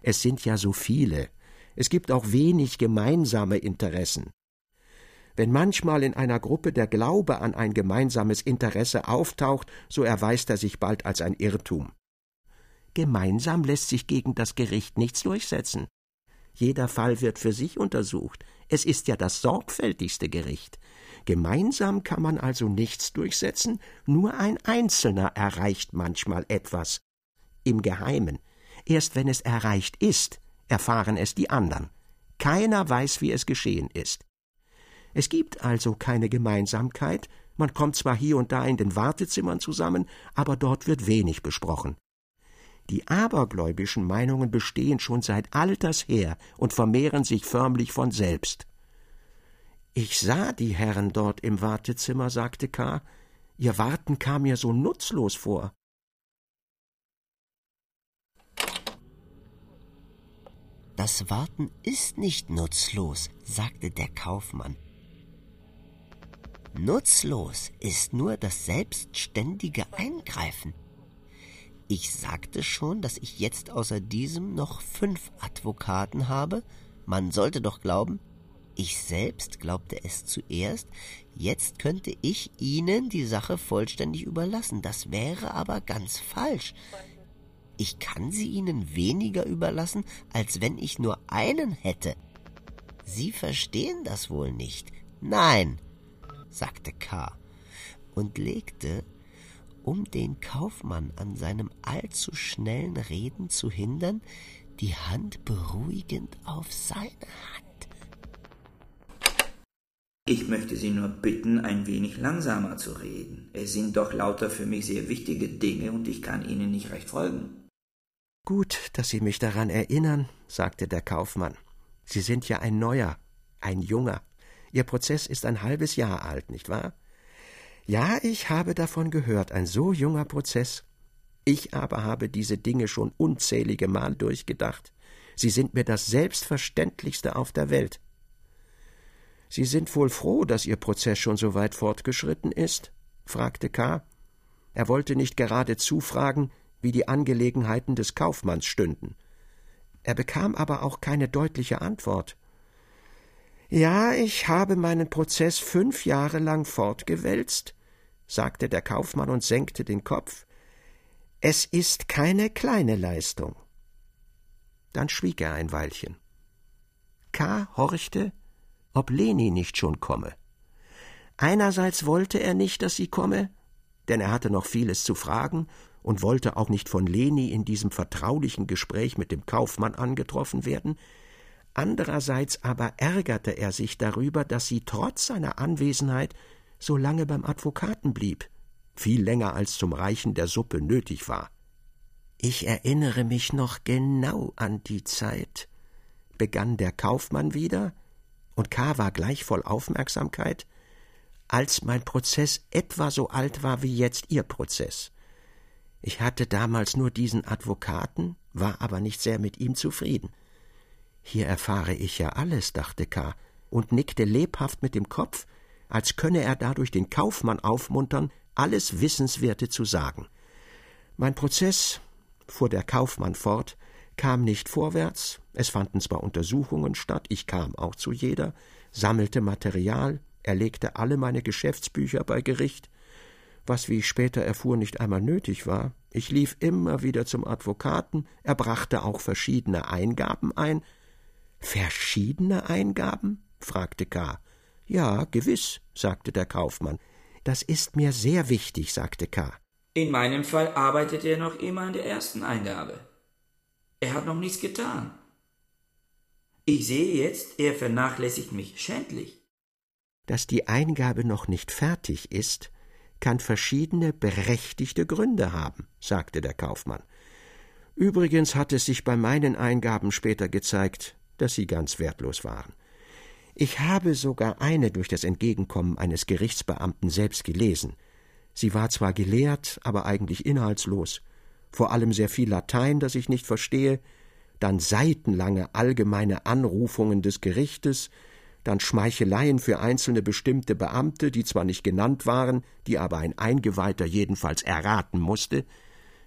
[0.00, 1.28] Es sind ja so viele.
[1.74, 4.30] Es gibt auch wenig gemeinsame Interessen.
[5.34, 10.56] Wenn manchmal in einer Gruppe der Glaube an ein gemeinsames Interesse auftaucht, so erweist er
[10.56, 11.90] sich bald als ein Irrtum.
[12.94, 15.88] Gemeinsam lässt sich gegen das Gericht nichts durchsetzen.
[16.54, 18.44] Jeder Fall wird für sich untersucht.
[18.68, 20.78] Es ist ja das sorgfältigste Gericht.
[21.24, 27.00] Gemeinsam kann man also nichts durchsetzen, nur ein Einzelner erreicht manchmal etwas.
[27.64, 28.38] Im Geheimen.
[28.84, 31.90] Erst wenn es erreicht ist, erfahren es die anderen.
[32.38, 34.24] Keiner weiß, wie es geschehen ist.
[35.14, 40.08] Es gibt also keine Gemeinsamkeit, man kommt zwar hier und da in den Wartezimmern zusammen,
[40.34, 41.96] aber dort wird wenig besprochen.
[42.90, 48.66] Die abergläubischen Meinungen bestehen schon seit alters her und vermehren sich förmlich von selbst.
[49.94, 53.00] Ich sah die Herren dort im Wartezimmer, sagte K.
[53.56, 55.72] Ihr Warten kam mir so nutzlos vor.
[60.96, 64.76] Das Warten ist nicht nutzlos, sagte der Kaufmann.
[66.78, 70.74] Nutzlos ist nur das selbstständige Eingreifen.
[71.86, 76.62] Ich sagte schon, dass ich jetzt außer diesem noch fünf Advokaten habe.
[77.04, 78.20] Man sollte doch glauben,
[78.76, 80.88] ich selbst glaubte es zuerst,
[81.34, 84.82] jetzt könnte ich Ihnen die Sache vollständig überlassen.
[84.82, 86.74] Das wäre aber ganz falsch.
[87.76, 92.16] Ich kann sie Ihnen weniger überlassen, als wenn ich nur einen hätte.
[93.04, 94.90] Sie verstehen das wohl nicht.
[95.20, 95.80] Nein,
[96.48, 97.36] sagte K.
[98.14, 99.04] und legte,
[99.84, 104.22] um den Kaufmann an seinem allzu schnellen Reden zu hindern,
[104.80, 107.64] die Hand beruhigend auf seine Hand.
[110.26, 113.50] Ich möchte Sie nur bitten, ein wenig langsamer zu reden.
[113.52, 117.10] Es sind doch lauter für mich sehr wichtige Dinge und ich kann Ihnen nicht recht
[117.10, 117.68] folgen.
[118.46, 121.54] Gut, dass Sie mich daran erinnern, sagte der Kaufmann.
[122.06, 123.18] Sie sind ja ein Neuer,
[123.60, 124.22] ein Junger.
[124.72, 126.94] Ihr Prozess ist ein halbes Jahr alt, nicht wahr?
[127.86, 130.84] Ja, ich habe davon gehört, ein so junger Prozess.
[131.44, 134.92] Ich aber habe diese Dinge schon unzählige Mal durchgedacht.
[135.36, 138.00] Sie sind mir das Selbstverständlichste auf der Welt.
[139.50, 142.92] Sie sind wohl froh, dass Ihr Prozess schon so weit fortgeschritten ist?
[143.26, 144.06] fragte K.
[144.72, 149.14] Er wollte nicht geradezu fragen, wie die Angelegenheiten des Kaufmanns stünden.
[150.02, 152.36] Er bekam aber auch keine deutliche Antwort.
[153.70, 157.74] Ja, ich habe meinen Prozess fünf Jahre lang fortgewälzt,
[158.26, 160.46] sagte der Kaufmann und senkte den Kopf.
[161.40, 163.56] Es ist keine kleine Leistung.
[164.92, 166.16] Dann schwieg er ein Weilchen.
[167.32, 167.68] K.
[167.76, 168.32] horchte,
[168.92, 170.34] ob Leni nicht schon komme.
[171.36, 173.50] Einerseits wollte er nicht, dass sie komme,
[174.08, 175.66] denn er hatte noch vieles zu fragen
[176.02, 180.96] und wollte auch nicht von Leni in diesem vertraulichen Gespräch mit dem Kaufmann angetroffen werden,
[181.74, 186.34] andererseits aber ärgerte er sich darüber, dass sie trotz seiner Anwesenheit
[186.78, 188.48] so lange beim Advokaten blieb,
[188.94, 191.50] viel länger als zum Reichen der Suppe nötig war.
[192.38, 195.68] Ich erinnere mich noch genau an die Zeit,
[196.36, 197.92] begann der Kaufmann wieder,
[198.54, 198.98] und K.
[198.98, 200.66] war gleich voll Aufmerksamkeit,
[201.48, 205.10] als mein Prozess etwa so alt war wie jetzt Ihr Prozess.
[206.02, 210.30] Ich hatte damals nur diesen Advokaten, war aber nicht sehr mit ihm zufrieden.
[211.24, 213.34] Hier erfahre ich ja alles, dachte K.
[213.70, 215.46] und nickte lebhaft mit dem Kopf,
[215.88, 220.28] als könne er dadurch den Kaufmann aufmuntern, alles Wissenswerte zu sagen.
[221.16, 222.00] Mein Prozess,
[222.46, 223.76] fuhr der Kaufmann fort,
[224.16, 228.54] kam nicht vorwärts, es fanden zwar Untersuchungen statt, ich kam auch zu jeder,
[228.92, 232.90] sammelte Material, er legte alle meine Geschäftsbücher bei Gericht,
[233.66, 235.92] was, wie ich später erfuhr, nicht einmal nötig war.
[236.10, 240.82] Ich lief immer wieder zum Advokaten, er brachte auch verschiedene Eingaben ein.
[241.64, 243.42] Verschiedene Eingaben?
[243.58, 244.38] fragte K.
[244.86, 246.98] Ja, gewiss, sagte der Kaufmann.
[247.42, 249.52] Das ist mir sehr wichtig, sagte K.
[249.94, 253.00] In meinem Fall arbeitet er noch immer an der ersten Eingabe.
[253.98, 255.18] Er hat noch nichts getan.
[256.66, 259.42] Ich sehe jetzt, er vernachlässigt mich schändlich.
[260.26, 262.70] Dass die Eingabe noch nicht fertig ist,
[263.20, 267.02] kann verschiedene berechtigte Gründe haben, sagte der Kaufmann.
[267.96, 272.72] Übrigens hat es sich bei meinen Eingaben später gezeigt, dass sie ganz wertlos waren.
[273.54, 277.94] Ich habe sogar eine durch das Entgegenkommen eines Gerichtsbeamten selbst gelesen.
[278.52, 281.22] Sie war zwar gelehrt, aber eigentlich inhaltslos,
[281.70, 284.00] vor allem sehr viel Latein, das ich nicht verstehe,
[284.60, 288.10] dann seitenlange allgemeine Anrufungen des Gerichtes,
[288.64, 294.06] dann Schmeicheleien für einzelne bestimmte Beamte, die zwar nicht genannt waren, die aber ein Eingeweihter
[294.06, 295.64] jedenfalls erraten musste,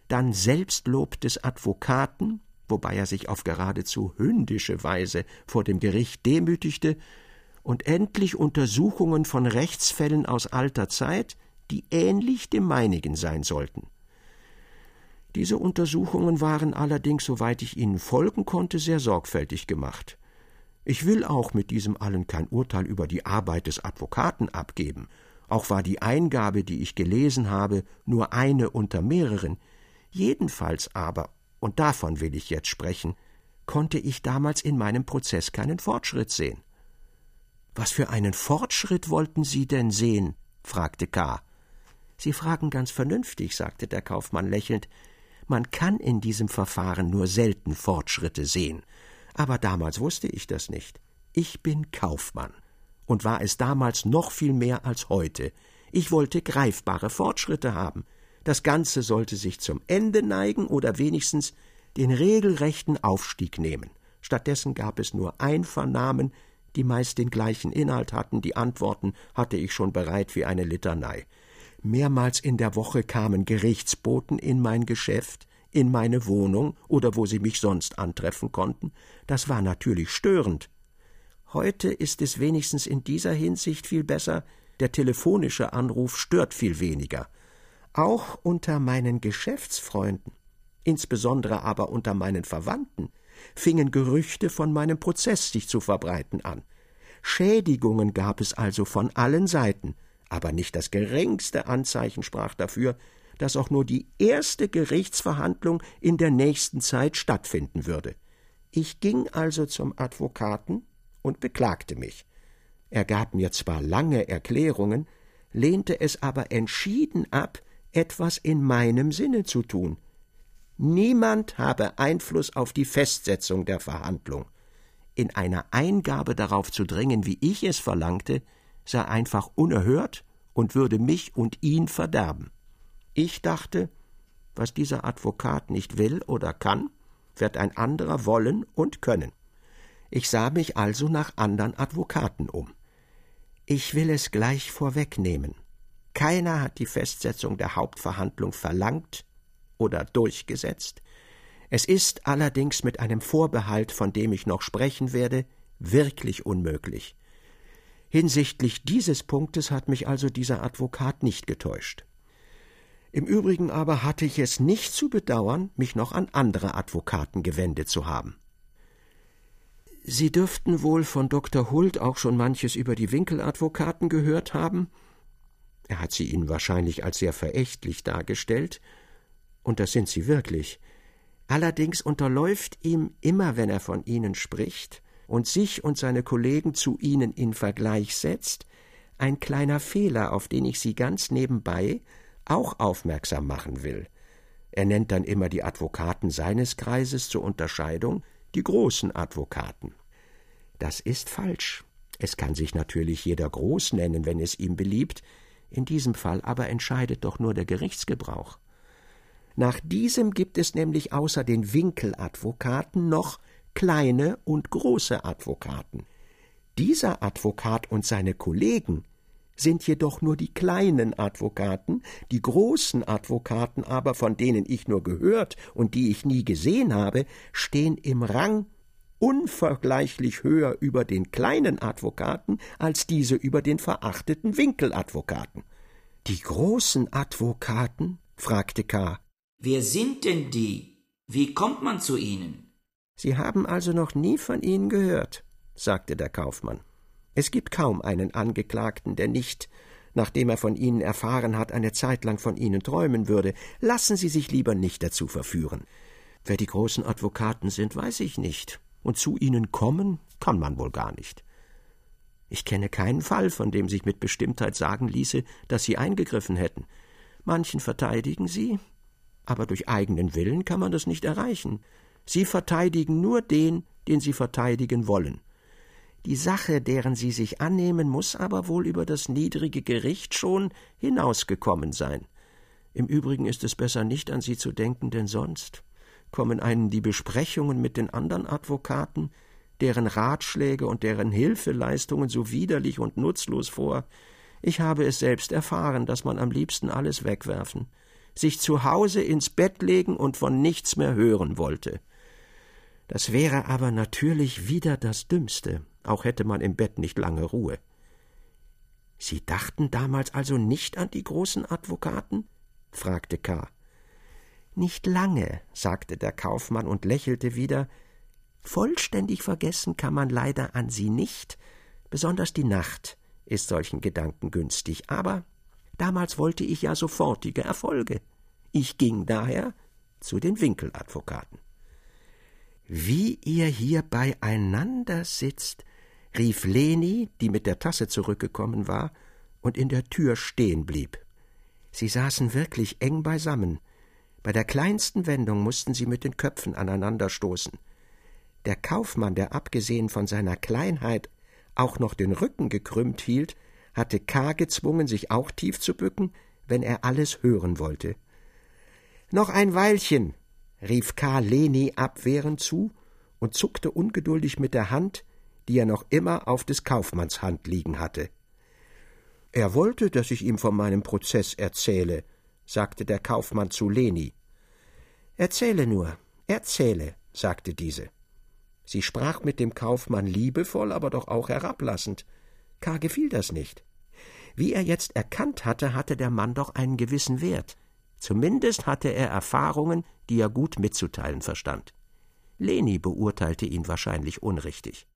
[0.07, 6.97] dann Selbstlob des Advokaten, wobei er sich auf geradezu hündische Weise vor dem Gericht demütigte,
[7.67, 11.35] und endlich Untersuchungen von Rechtsfällen aus alter Zeit,
[11.69, 13.87] die ähnlich dem meinigen sein sollten.
[15.35, 20.17] Diese Untersuchungen waren allerdings, soweit ich ihnen folgen konnte, sehr sorgfältig gemacht.
[20.85, 25.09] Ich will auch mit diesem allen kein Urteil über die Arbeit des Advokaten abgeben.
[25.49, 29.57] Auch war die Eingabe, die ich gelesen habe, nur eine unter mehreren.
[30.09, 33.15] Jedenfalls aber, und davon will ich jetzt sprechen,
[33.65, 36.63] konnte ich damals in meinem Prozess keinen Fortschritt sehen.
[37.75, 40.35] Was für einen Fortschritt wollten Sie denn sehen?
[40.63, 41.41] fragte K.
[42.17, 44.89] Sie fragen ganz vernünftig, sagte der Kaufmann lächelnd.
[45.47, 48.81] Man kann in diesem Verfahren nur selten Fortschritte sehen.
[49.35, 50.99] Aber damals wusste ich das nicht.
[51.33, 52.53] Ich bin Kaufmann
[53.05, 55.53] und war es damals noch viel mehr als heute.
[55.91, 58.05] Ich wollte greifbare Fortschritte haben.
[58.47, 61.53] Das Ganze sollte sich zum Ende neigen oder wenigstens
[61.97, 63.89] den regelrechten Aufstieg nehmen.
[64.21, 66.31] Stattdessen gab es nur ein Vernahmen,
[66.77, 71.25] die meist den gleichen Inhalt hatten, die Antworten hatte ich schon bereit wie eine Litanei.
[71.83, 77.39] Mehrmals in der Woche kamen Gerichtsboten in mein Geschäft, in meine Wohnung oder wo sie
[77.39, 78.93] mich sonst antreffen konnten,
[79.25, 80.69] das war natürlich störend.
[81.51, 84.45] Heute ist es wenigstens in dieser Hinsicht viel besser,
[84.79, 87.27] der telefonische Anruf stört viel weniger.
[87.97, 90.31] Auch unter meinen Geschäftsfreunden,
[90.83, 93.09] insbesondere aber unter meinen Verwandten,
[93.55, 96.61] fingen Gerüchte von meinem Prozess sich zu verbreiten an.
[97.23, 99.95] Schädigungen gab es also von allen Seiten,
[100.29, 102.99] aber nicht das geringste Anzeichen sprach dafür,
[103.39, 108.13] dass auch nur die erste Gerichtsverhandlung in der nächsten Zeit stattfinden würde.
[108.69, 110.85] Ich ging also zum Advokaten
[111.23, 112.27] und beklagte mich.
[112.91, 115.07] Er gab mir zwar lange Erklärungen,
[115.51, 119.97] lehnte es aber entschieden ab, etwas in meinem Sinne zu tun.
[120.77, 124.45] Niemand habe Einfluss auf die Festsetzung der Verhandlung.
[125.15, 128.43] In einer Eingabe darauf zu dringen, wie ich es verlangte,
[128.85, 130.23] sei einfach unerhört
[130.53, 132.51] und würde mich und ihn verderben.
[133.13, 133.89] Ich dachte,
[134.55, 136.89] was dieser Advokat nicht will oder kann,
[137.35, 139.31] wird ein anderer wollen und können.
[140.09, 142.73] Ich sah mich also nach anderen Advokaten um.
[143.65, 145.55] Ich will es gleich vorwegnehmen.
[146.17, 149.23] Keiner hat die Festsetzung der Hauptverhandlung verlangt
[149.77, 151.03] oder durchgesetzt.
[151.69, 155.45] Es ist allerdings mit einem Vorbehalt, von dem ich noch sprechen werde,
[155.77, 157.15] wirklich unmöglich.
[158.09, 162.07] Hinsichtlich dieses Punktes hat mich also dieser Advokat nicht getäuscht.
[163.11, 167.89] Im Übrigen aber hatte ich es nicht zu bedauern, mich noch an andere Advokaten gewendet
[167.89, 168.37] zu haben.
[170.03, 171.69] Sie dürften wohl von Dr.
[171.69, 174.89] Hult auch schon manches über die Winkeladvokaten gehört haben.
[175.87, 178.81] Er hat sie Ihnen wahrscheinlich als sehr verächtlich dargestellt,
[179.63, 180.79] und das sind sie wirklich.
[181.47, 186.97] Allerdings unterläuft ihm immer, wenn er von ihnen spricht und sich und seine Kollegen zu
[186.99, 188.65] ihnen in Vergleich setzt,
[189.17, 192.01] ein kleiner Fehler, auf den ich Sie ganz nebenbei
[192.45, 194.07] auch aufmerksam machen will.
[194.71, 198.23] Er nennt dann immer die Advokaten seines Kreises zur Unterscheidung
[198.55, 199.95] die großen Advokaten.
[200.79, 201.83] Das ist falsch.
[202.19, 205.23] Es kann sich natürlich jeder groß nennen, wenn es ihm beliebt,
[205.69, 208.59] in diesem Fall aber entscheidet doch nur der Gerichtsgebrauch.
[209.55, 213.39] Nach diesem gibt es nämlich außer den Winkeladvokaten noch
[213.73, 216.05] kleine und große Advokaten.
[216.77, 219.03] Dieser Advokat und seine Kollegen
[219.55, 225.55] sind jedoch nur die kleinen Advokaten, die großen Advokaten aber, von denen ich nur gehört
[225.73, 228.67] und die ich nie gesehen habe, stehen im Rang
[229.19, 235.63] unvergleichlich höher über den kleinen Advokaten als diese über den verachteten Winkeladvokaten.
[236.27, 238.19] Die großen Advokaten?
[238.35, 239.19] fragte K.
[239.59, 241.03] Wer sind denn die?
[241.27, 242.73] Wie kommt man zu ihnen?
[243.15, 246.81] Sie haben also noch nie von ihnen gehört, sagte der Kaufmann.
[247.33, 249.69] Es gibt kaum einen Angeklagten, der nicht,
[250.13, 253.53] nachdem er von Ihnen erfahren hat, eine Zeit lang von Ihnen träumen würde.
[253.79, 255.83] Lassen Sie sich lieber nicht dazu verführen.
[256.43, 260.91] Wer die großen Advokaten sind, weiß ich nicht, und zu ihnen kommen kann man wohl
[260.91, 261.45] gar nicht.
[262.49, 266.85] Ich kenne keinen Fall, von dem sich mit Bestimmtheit sagen ließe, dass sie eingegriffen hätten.
[267.45, 268.79] Manchen verteidigen sie,
[269.45, 271.79] aber durch eigenen Willen kann man das nicht erreichen.
[272.25, 275.39] Sie verteidigen nur den, den sie verteidigen wollen.
[276.25, 281.93] Die Sache, deren sie sich annehmen, muss aber wohl über das niedrige Gericht schon hinausgekommen
[281.93, 282.27] sein.
[282.93, 285.83] Im Übrigen ist es besser nicht an sie zu denken, denn sonst
[286.31, 289.31] kommen einen die Besprechungen mit den anderen Advokaten,
[289.81, 294.05] deren Ratschläge und deren Hilfeleistungen so widerlich und nutzlos vor.
[294.61, 297.87] Ich habe es selbst erfahren, dass man am liebsten alles wegwerfen,
[298.35, 301.99] sich zu Hause ins Bett legen und von nichts mehr hören wollte.
[303.07, 307.79] Das wäre aber natürlich wieder das Dümmste, auch hätte man im Bett nicht lange Ruhe.
[309.19, 312.47] Sie dachten damals also nicht an die großen Advokaten?
[312.91, 313.67] fragte K.
[314.77, 317.89] Nicht lange, sagte der Kaufmann und lächelte wieder.
[318.61, 321.57] Vollständig vergessen kann man leider an sie nicht,
[322.11, 325.45] besonders die Nacht ist solchen Gedanken günstig, aber
[325.97, 328.21] damals wollte ich ja sofortige Erfolge.
[328.71, 329.73] Ich ging daher
[330.19, 331.57] zu den Winkeladvokaten.
[332.85, 335.85] Wie ihr hier beieinander sitzt,
[336.37, 339.11] rief Leni, die mit der Tasse zurückgekommen war
[339.61, 341.17] und in der Tür stehen blieb.
[341.91, 343.79] Sie saßen wirklich eng beisammen,
[344.43, 347.73] bei der kleinsten Wendung mussten sie mit den Köpfen aneinanderstoßen.
[348.65, 351.29] Der Kaufmann, der abgesehen von seiner Kleinheit
[351.75, 353.55] auch noch den Rücken gekrümmt hielt,
[353.93, 354.53] hatte K.
[354.53, 356.33] gezwungen, sich auch tief zu bücken,
[356.67, 358.15] wenn er alles hören wollte.
[359.31, 360.33] Noch ein Weilchen,
[360.81, 361.39] rief K.
[361.39, 362.91] Leni abwehrend zu
[363.39, 365.23] und zuckte ungeduldig mit der Hand,
[365.67, 368.29] die er noch immer auf des Kaufmanns Hand liegen hatte.
[369.51, 372.23] Er wollte, dass ich ihm von meinem Prozess erzähle,
[372.67, 374.33] sagte der Kaufmann zu Leni.
[375.37, 378.09] Erzähle nur, erzähle, sagte diese.
[378.85, 382.25] Sie sprach mit dem Kaufmann liebevoll, aber doch auch herablassend.
[382.79, 382.97] K.
[382.97, 383.83] gefiel das nicht.
[384.55, 387.75] Wie er jetzt erkannt hatte, hatte der Mann doch einen gewissen Wert.
[388.17, 391.93] Zumindest hatte er Erfahrungen, die er gut mitzuteilen verstand.
[392.57, 395.07] Leni beurteilte ihn wahrscheinlich unrichtig.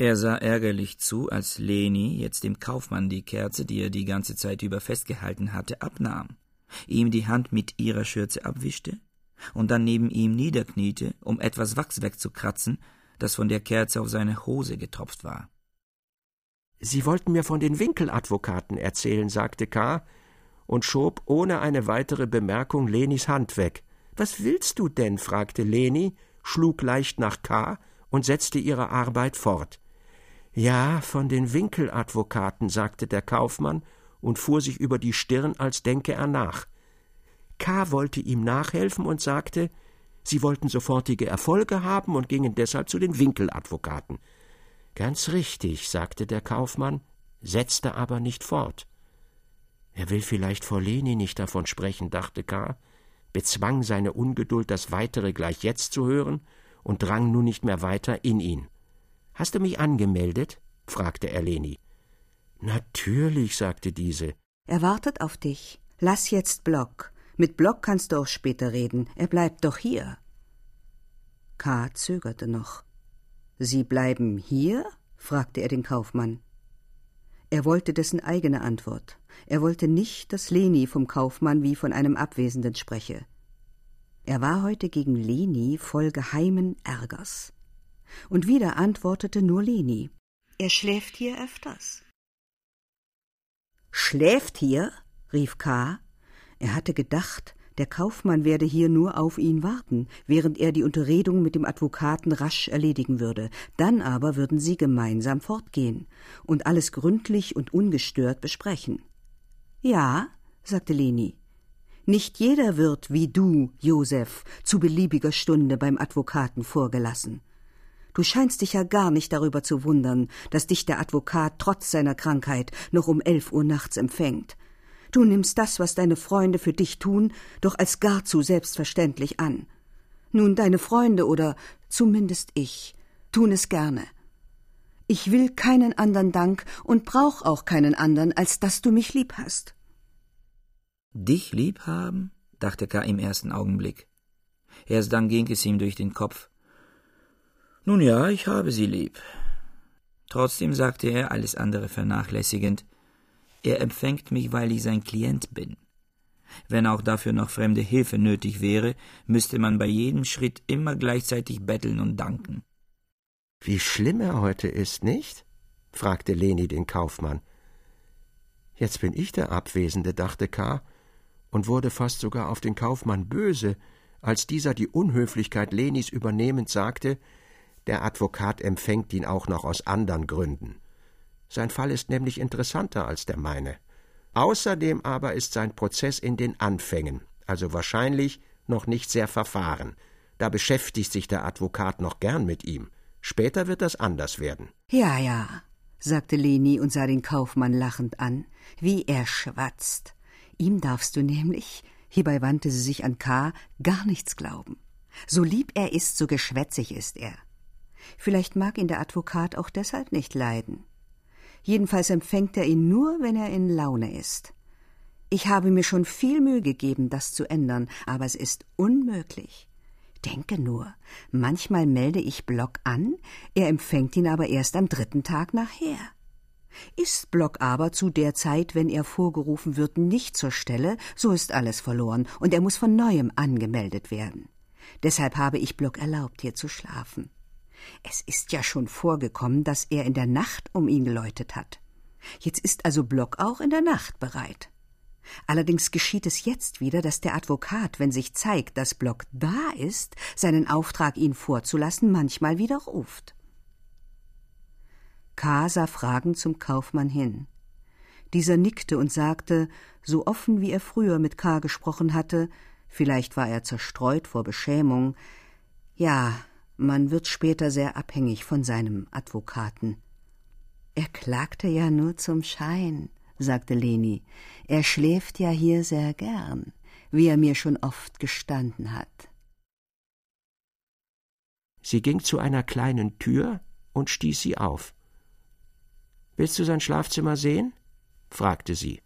[0.00, 4.34] Er sah ärgerlich zu, als Leni jetzt dem Kaufmann die Kerze, die er die ganze
[4.34, 6.38] Zeit über festgehalten hatte, abnahm
[6.86, 8.98] ihm die Hand mit ihrer Schürze abwischte
[9.52, 12.78] und dann neben ihm niederkniete, um etwas Wachs wegzukratzen,
[13.18, 15.50] das von der Kerze auf seine Hose getropft war.
[16.78, 20.06] Sie wollten mir von den Winkeladvokaten erzählen, sagte K.
[20.66, 23.82] und schob ohne eine weitere Bemerkung Lenis Hand weg.
[24.16, 25.18] Was willst du denn?
[25.18, 27.78] fragte Leni, schlug leicht nach K.
[28.08, 29.79] und setzte ihre Arbeit fort.
[30.52, 33.82] Ja, von den Winkeladvokaten, sagte der Kaufmann
[34.20, 36.66] und fuhr sich über die Stirn, als denke er nach.
[37.58, 37.90] K.
[37.92, 39.70] wollte ihm nachhelfen und sagte,
[40.24, 44.18] sie wollten sofortige Erfolge haben und gingen deshalb zu den Winkeladvokaten.
[44.94, 47.00] Ganz richtig, sagte der Kaufmann,
[47.42, 48.86] setzte aber nicht fort.
[49.94, 52.76] Er will vielleicht vor Leni nicht davon sprechen, dachte K.,
[53.32, 56.40] bezwang seine Ungeduld, das Weitere gleich jetzt zu hören,
[56.82, 58.66] und drang nun nicht mehr weiter in ihn.
[59.34, 60.60] Hast du mich angemeldet?
[60.86, 61.78] fragte er Leni.
[62.60, 64.34] Natürlich, sagte diese.
[64.66, 65.80] Er wartet auf dich.
[65.98, 67.12] Lass jetzt Block.
[67.36, 69.08] Mit Block kannst du auch später reden.
[69.16, 70.18] Er bleibt doch hier.
[71.58, 71.88] K.
[71.94, 72.84] zögerte noch.
[73.58, 74.86] Sie bleiben hier?
[75.16, 76.40] fragte er den Kaufmann.
[77.50, 79.18] Er wollte dessen eigene Antwort.
[79.46, 83.26] Er wollte nicht, dass Leni vom Kaufmann wie von einem Abwesenden spreche.
[84.24, 87.52] Er war heute gegen Leni voll geheimen Ärgers.
[88.28, 90.10] Und wieder antwortete nur Leni.
[90.58, 92.02] Er schläft hier öfters.
[93.90, 94.92] Schläft hier?
[95.32, 95.98] rief K.
[96.58, 101.42] Er hatte gedacht, der Kaufmann werde hier nur auf ihn warten, während er die Unterredung
[101.42, 103.48] mit dem Advokaten rasch erledigen würde.
[103.78, 106.06] Dann aber würden sie gemeinsam fortgehen
[106.44, 109.00] und alles gründlich und ungestört besprechen.
[109.80, 110.28] Ja,
[110.62, 111.36] sagte Leni.
[112.04, 117.40] Nicht jeder wird wie du, Josef, zu beliebiger Stunde beim Advokaten vorgelassen.
[118.14, 122.14] Du scheinst dich ja gar nicht darüber zu wundern, dass dich der Advokat trotz seiner
[122.14, 124.56] Krankheit noch um elf Uhr nachts empfängt.
[125.12, 129.66] Du nimmst das, was deine Freunde für dich tun, doch als gar zu selbstverständlich an.
[130.32, 131.56] Nun, deine Freunde oder
[131.88, 132.94] zumindest ich
[133.32, 134.04] tun es gerne.
[135.08, 139.34] Ich will keinen anderen Dank und brauch auch keinen anderen, als dass du mich lieb
[139.34, 139.74] hast.
[141.12, 142.30] Dich lieb haben?
[142.60, 143.00] dachte K.
[143.02, 144.06] im ersten Augenblick.
[144.86, 146.49] Erst dann ging es ihm durch den Kopf.
[147.90, 149.20] Nun ja, ich habe sie lieb.
[150.28, 152.84] Trotzdem sagte er, alles andere vernachlässigend,
[153.64, 155.76] er empfängt mich, weil ich sein Klient bin.
[156.68, 158.94] Wenn auch dafür noch fremde Hilfe nötig wäre,
[159.26, 162.62] müsste man bei jedem Schritt immer gleichzeitig betteln und danken.
[163.60, 165.44] Wie schlimm er heute ist, nicht?
[165.90, 167.40] fragte Leni den Kaufmann.
[168.76, 170.80] Jetzt bin ich der Abwesende, dachte K.
[171.50, 173.76] und wurde fast sogar auf den Kaufmann böse,
[174.20, 177.18] als dieser die Unhöflichkeit Lenis übernehmend sagte,
[177.86, 180.80] der Advokat empfängt ihn auch noch aus anderen Gründen.
[181.48, 183.76] Sein Fall ist nämlich interessanter als der meine.
[184.34, 189.96] Außerdem aber ist sein Prozess in den Anfängen, also wahrscheinlich noch nicht sehr verfahren.
[190.38, 192.90] Da beschäftigt sich der Advokat noch gern mit ihm.
[193.20, 194.68] Später wird das anders werden.
[194.90, 195.48] Ja, ja,
[195.98, 198.46] sagte Leni und sah den Kaufmann lachend an,
[198.78, 200.14] wie er schwatzt.
[200.56, 203.52] Ihm darfst du nämlich, hierbei wandte sie sich an K.,
[203.82, 204.78] gar nichts glauben.
[205.26, 207.34] So lieb er ist, so geschwätzig ist er.
[208.18, 210.84] Vielleicht mag ihn der Advokat auch deshalb nicht leiden.
[211.62, 214.54] Jedenfalls empfängt er ihn nur, wenn er in Laune ist.
[215.28, 219.68] Ich habe mir schon viel Mühe gegeben, das zu ändern, aber es ist unmöglich.
[220.24, 220.94] Denke nur,
[221.30, 223.14] manchmal melde ich Block an,
[223.54, 225.98] er empfängt ihn aber erst am dritten Tag nachher.
[226.96, 231.52] Ist Block aber zu der Zeit, wenn er vorgerufen wird, nicht zur Stelle, so ist
[231.52, 234.48] alles verloren und er muss von neuem angemeldet werden.
[235.02, 237.30] Deshalb habe ich Block erlaubt, hier zu schlafen.
[238.02, 241.80] Es ist ja schon vorgekommen, dass er in der Nacht um ihn geläutet hat.
[242.40, 244.70] Jetzt ist also Block auch in der Nacht bereit.
[245.46, 250.16] Allerdings geschieht es jetzt wieder, dass der Advokat, wenn sich zeigt, dass Block da ist,
[250.34, 253.34] seinen Auftrag, ihn vorzulassen, manchmal widerruft.
[255.36, 255.68] K.
[255.68, 257.46] sah fragend zum Kaufmann hin.
[258.34, 259.68] Dieser nickte und sagte,
[260.02, 261.60] so offen wie er früher mit K.
[261.60, 262.48] gesprochen hatte,
[262.88, 265.16] vielleicht war er zerstreut vor Beschämung,
[265.96, 266.34] ja,
[266.80, 269.98] man wird später sehr abhängig von seinem Advokaten.
[270.94, 274.22] Er klagte ja nur zum Schein, sagte Leni.
[274.66, 276.72] Er schläft ja hier sehr gern,
[277.10, 279.28] wie er mir schon oft gestanden hat.
[281.82, 283.60] Sie ging zu einer kleinen Tür
[283.92, 284.94] und stieß sie auf.
[286.36, 287.74] Willst du sein Schlafzimmer sehen?
[288.30, 289.02] fragte sie.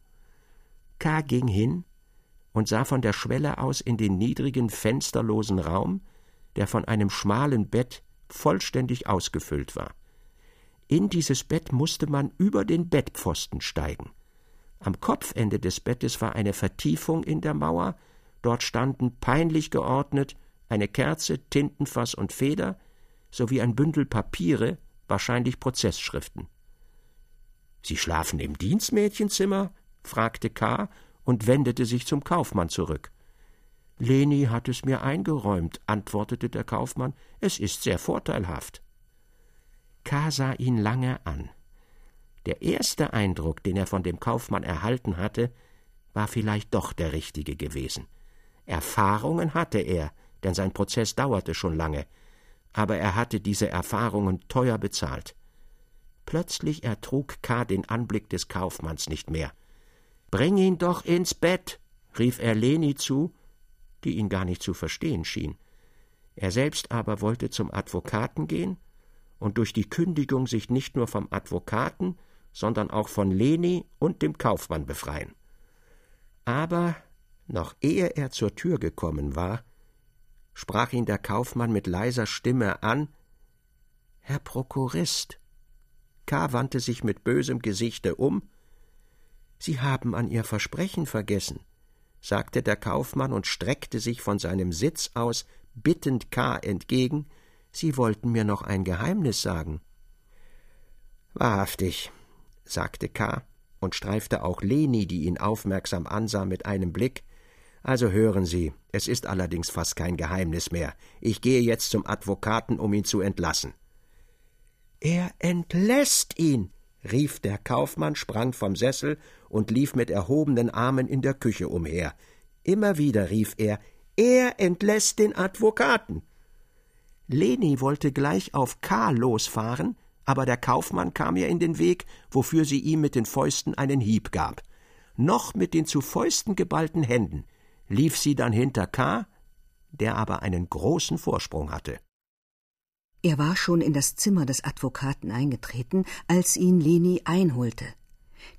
[0.98, 1.22] K.
[1.22, 1.84] ging hin
[2.52, 6.02] und sah von der Schwelle aus in den niedrigen, fensterlosen Raum,
[6.56, 9.92] der von einem schmalen Bett vollständig ausgefüllt war.
[10.88, 14.10] In dieses Bett musste man über den Bettpfosten steigen.
[14.80, 17.96] Am Kopfende des Bettes war eine Vertiefung in der Mauer,
[18.42, 20.36] dort standen peinlich geordnet
[20.68, 22.78] eine Kerze, Tintenfass und Feder
[23.30, 24.78] sowie ein Bündel Papiere,
[25.08, 26.48] wahrscheinlich Prozessschriften.
[27.82, 29.72] Sie schlafen im Dienstmädchenzimmer?
[30.02, 30.88] fragte K.
[31.24, 33.10] und wendete sich zum Kaufmann zurück.
[33.98, 38.82] Leni hat es mir eingeräumt, antwortete der Kaufmann, es ist sehr vorteilhaft.
[40.02, 40.30] K.
[40.30, 41.50] sah ihn lange an.
[42.46, 45.52] Der erste Eindruck, den er von dem Kaufmann erhalten hatte,
[46.12, 48.06] war vielleicht doch der richtige gewesen.
[48.66, 52.06] Erfahrungen hatte er, denn sein Prozess dauerte schon lange,
[52.72, 55.34] aber er hatte diese Erfahrungen teuer bezahlt.
[56.26, 57.64] Plötzlich ertrug K.
[57.64, 59.52] den Anblick des Kaufmanns nicht mehr.
[60.30, 61.80] Bring ihn doch ins Bett,
[62.18, 63.32] rief er Leni zu
[64.04, 65.56] die ihn gar nicht zu verstehen schien.
[66.36, 68.76] Er selbst aber wollte zum Advokaten gehen
[69.38, 72.18] und durch die Kündigung sich nicht nur vom Advokaten,
[72.52, 75.34] sondern auch von Leni und dem Kaufmann befreien.
[76.44, 76.96] Aber
[77.46, 79.64] noch ehe er zur Tür gekommen war,
[80.54, 83.08] sprach ihn der Kaufmann mit leiser Stimme an
[84.20, 85.38] Herr Prokurist.
[86.26, 86.52] K.
[86.52, 88.48] wandte sich mit bösem Gesichte um.
[89.58, 91.60] Sie haben an Ihr Versprechen vergessen,
[92.24, 95.44] sagte der Kaufmann und streckte sich von seinem Sitz aus
[95.74, 96.56] bittend K.
[96.56, 97.26] entgegen.
[97.70, 99.82] Sie wollten mir noch ein Geheimnis sagen.
[101.34, 102.10] Wahrhaftig,
[102.64, 103.42] sagte K.
[103.78, 107.24] und streifte auch Leni, die ihn aufmerksam ansah, mit einem Blick.
[107.82, 110.94] Also hören Sie, es ist allerdings fast kein Geheimnis mehr.
[111.20, 113.74] Ich gehe jetzt zum Advokaten, um ihn zu entlassen.
[114.98, 116.70] Er entlässt ihn,
[117.10, 122.14] rief der Kaufmann, sprang vom Sessel und lief mit erhobenen Armen in der Küche umher.
[122.62, 123.78] Immer wieder rief er
[124.16, 126.22] Er entlässt den Advokaten.
[127.26, 132.64] Leni wollte gleich auf K losfahren, aber der Kaufmann kam ihr in den Weg, wofür
[132.64, 134.62] sie ihm mit den Fäusten einen Hieb gab.
[135.16, 137.44] Noch mit den zu Fäusten geballten Händen
[137.88, 139.26] lief sie dann hinter K.,
[139.90, 141.98] der aber einen großen Vorsprung hatte.
[143.24, 147.86] Er war schon in das Zimmer des Advokaten eingetreten, als ihn Leni einholte.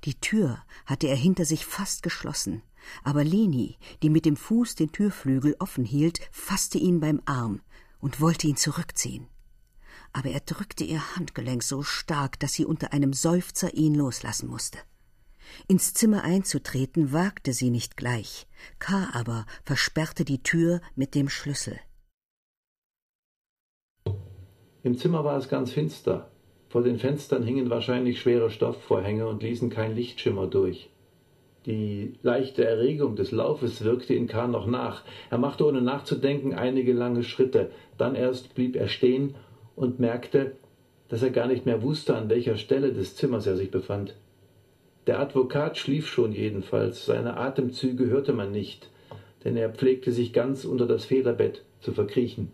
[0.02, 2.62] Die Tür hatte er hinter sich fast geschlossen,
[3.04, 7.60] aber Leni, die mit dem Fuß den Türflügel offen hielt, fasste ihn beim Arm
[8.00, 9.28] und wollte ihn zurückziehen.
[10.12, 14.78] Aber er drückte ihr Handgelenk so stark, dass sie unter einem Seufzer ihn loslassen musste.
[15.68, 18.48] Ins Zimmer einzutreten wagte sie nicht gleich,
[18.80, 19.10] K.
[19.12, 21.78] aber versperrte die Tür mit dem Schlüssel.
[24.86, 26.28] Im Zimmer war es ganz finster.
[26.68, 30.90] Vor den Fenstern hingen wahrscheinlich schwere Stoffvorhänge und ließen kein Lichtschimmer durch.
[31.66, 35.02] Die leichte Erregung des Laufes wirkte in Kahn noch nach.
[35.28, 37.72] Er machte ohne nachzudenken einige lange Schritte.
[37.98, 39.34] Dann erst blieb er stehen
[39.74, 40.52] und merkte,
[41.08, 44.14] dass er gar nicht mehr wusste, an welcher Stelle des Zimmers er sich befand.
[45.08, 48.88] Der Advokat schlief schon jedenfalls, seine Atemzüge hörte man nicht,
[49.42, 52.52] denn er pflegte sich ganz unter das Federbett zu verkriechen.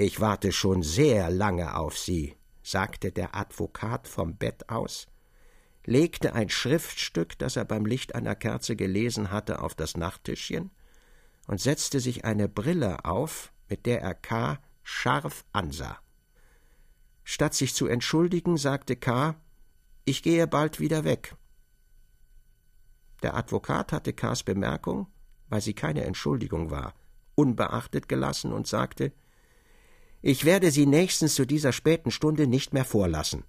[0.00, 5.08] Ich warte schon sehr lange auf Sie, sagte der Advokat vom Bett aus,
[5.84, 10.70] legte ein Schriftstück, das er beim Licht einer Kerze gelesen hatte, auf das Nachttischchen
[11.48, 14.60] und setzte sich eine Brille auf, mit der er K.
[14.84, 15.98] scharf ansah.
[17.24, 19.34] Statt sich zu entschuldigen, sagte K.
[20.04, 21.34] Ich gehe bald wieder weg.
[23.24, 25.08] Der Advokat hatte K.s Bemerkung,
[25.48, 26.94] weil sie keine Entschuldigung war,
[27.34, 29.12] unbeachtet gelassen und sagte
[30.20, 33.44] ich werde Sie nächstens zu dieser späten Stunde nicht mehr vorlassen.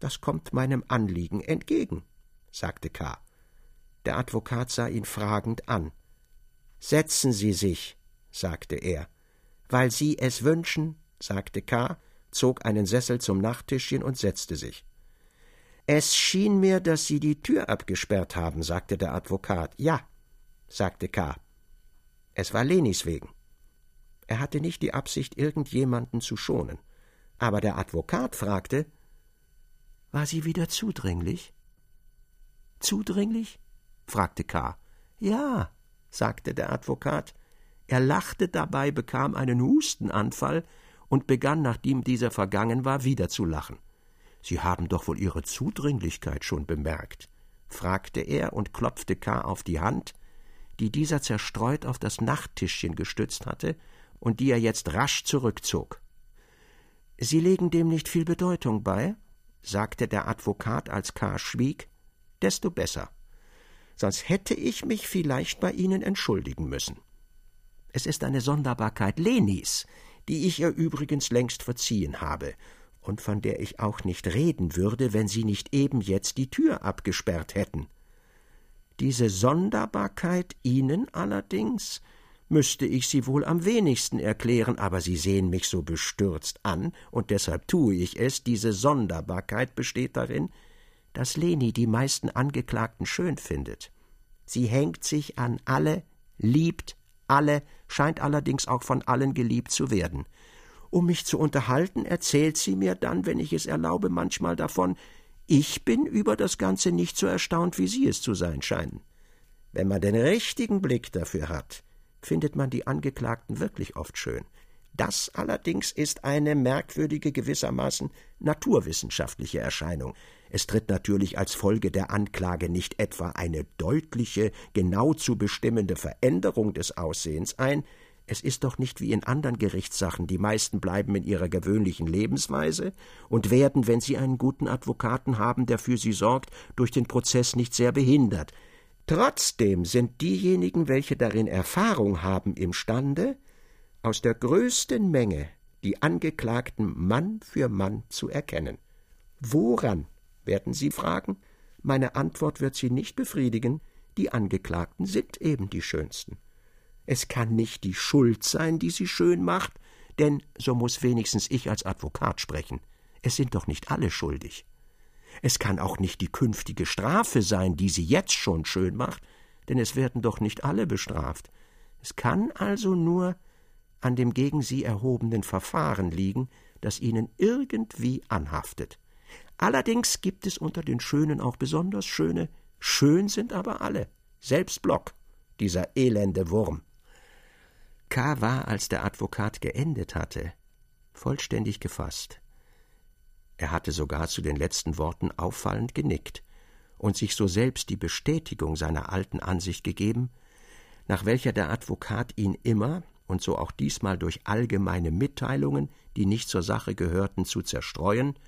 [0.00, 2.02] Das kommt meinem Anliegen entgegen,
[2.50, 3.18] sagte K.
[4.04, 5.92] Der Advokat sah ihn fragend an.
[6.78, 7.96] Setzen Sie sich,
[8.30, 9.08] sagte er.
[9.68, 11.98] Weil Sie es wünschen, sagte K.,
[12.30, 14.84] zog einen Sessel zum Nachttischchen und setzte sich.
[15.86, 19.74] Es schien mir, dass Sie die Tür abgesperrt haben, sagte der Advokat.
[19.78, 20.06] Ja,
[20.68, 21.36] sagte K.
[22.34, 23.33] Es war Lenis wegen.
[24.26, 26.78] Er hatte nicht die Absicht, irgendjemanden zu schonen.
[27.38, 28.86] Aber der Advokat fragte
[30.12, 31.52] War sie wieder zudringlich?
[32.80, 33.58] Zudringlich?
[34.06, 34.76] fragte K.
[35.18, 35.70] Ja,
[36.10, 37.34] sagte der Advokat.
[37.86, 40.64] Er lachte dabei, bekam einen Hustenanfall
[41.08, 43.78] und begann, nachdem dieser vergangen war, wieder zu lachen.
[44.42, 47.28] Sie haben doch wohl Ihre Zudringlichkeit schon bemerkt,
[47.68, 49.40] fragte er und klopfte K.
[49.40, 50.12] auf die Hand,
[50.80, 53.76] die dieser zerstreut auf das Nachttischchen gestützt hatte
[54.24, 56.00] und die er jetzt rasch zurückzog.
[57.18, 59.16] Sie legen dem nicht viel Bedeutung bei,
[59.62, 61.38] sagte der Advokat, als K.
[61.38, 61.88] schwieg,
[62.40, 63.10] desto besser.
[63.96, 66.98] Sonst hätte ich mich vielleicht bei Ihnen entschuldigen müssen.
[67.92, 69.86] Es ist eine Sonderbarkeit Lenis,
[70.26, 72.54] die ich ihr übrigens längst verziehen habe
[73.02, 76.82] und von der ich auch nicht reden würde, wenn Sie nicht eben jetzt die Tür
[76.82, 77.88] abgesperrt hätten.
[79.00, 82.00] Diese Sonderbarkeit Ihnen allerdings
[82.54, 87.30] müsste ich sie wohl am wenigsten erklären, aber Sie sehen mich so bestürzt an, und
[87.30, 88.44] deshalb tue ich es.
[88.44, 90.50] Diese Sonderbarkeit besteht darin,
[91.14, 93.90] dass Leni die meisten Angeklagten schön findet.
[94.46, 96.04] Sie hängt sich an alle,
[96.38, 96.96] liebt
[97.26, 100.24] alle, scheint allerdings auch von allen geliebt zu werden.
[100.90, 104.96] Um mich zu unterhalten, erzählt sie mir dann, wenn ich es erlaube, manchmal davon,
[105.48, 109.00] ich bin über das Ganze nicht so erstaunt, wie Sie es zu sein scheinen.
[109.72, 111.82] Wenn man den richtigen Blick dafür hat,
[112.26, 114.44] findet man die Angeklagten wirklich oft schön.
[114.96, 120.14] Das allerdings ist eine merkwürdige, gewissermaßen naturwissenschaftliche Erscheinung.
[120.50, 126.74] Es tritt natürlich als Folge der Anklage nicht etwa eine deutliche, genau zu bestimmende Veränderung
[126.74, 127.82] des Aussehens ein,
[128.26, 132.92] es ist doch nicht wie in anderen Gerichtssachen, die meisten bleiben in ihrer gewöhnlichen Lebensweise
[133.28, 137.54] und werden, wenn sie einen guten Advokaten haben, der für sie sorgt, durch den Prozess
[137.54, 138.52] nicht sehr behindert.
[139.06, 143.36] Trotzdem sind diejenigen, welche darin Erfahrung haben, imstande,
[144.02, 145.48] aus der größten Menge
[145.82, 148.78] die Angeklagten Mann für Mann zu erkennen.
[149.40, 150.06] Woran,
[150.44, 151.36] werden Sie fragen?
[151.82, 153.82] Meine Antwort wird Sie nicht befriedigen,
[154.16, 156.38] die Angeklagten sind eben die schönsten.
[157.06, 159.72] Es kann nicht die Schuld sein, die sie schön macht,
[160.18, 162.80] denn so muss wenigstens ich als Advokat sprechen.
[163.22, 164.64] Es sind doch nicht alle schuldig.
[165.46, 169.22] Es kann auch nicht die künftige Strafe sein, die sie jetzt schon schön macht,
[169.68, 171.50] denn es werden doch nicht alle bestraft.
[172.00, 173.36] Es kann also nur
[174.00, 176.48] an dem gegen sie erhobenen Verfahren liegen,
[176.80, 178.98] das ihnen irgendwie anhaftet.
[179.58, 184.08] Allerdings gibt es unter den Schönen auch besonders Schöne, schön sind aber alle,
[184.40, 185.12] selbst Block,
[185.60, 186.80] dieser elende Wurm.
[188.08, 188.40] K.
[188.40, 190.54] war, als der Advokat geendet hatte,
[191.12, 192.40] vollständig gefasst.
[193.56, 196.42] Er hatte sogar zu den letzten Worten auffallend genickt
[196.98, 200.30] und sich so selbst die Bestätigung seiner alten Ansicht gegeben,
[201.06, 206.48] nach welcher der Advokat ihn immer, und so auch diesmal durch allgemeine Mitteilungen, die nicht
[206.48, 208.38] zur Sache gehörten, zu zerstreuen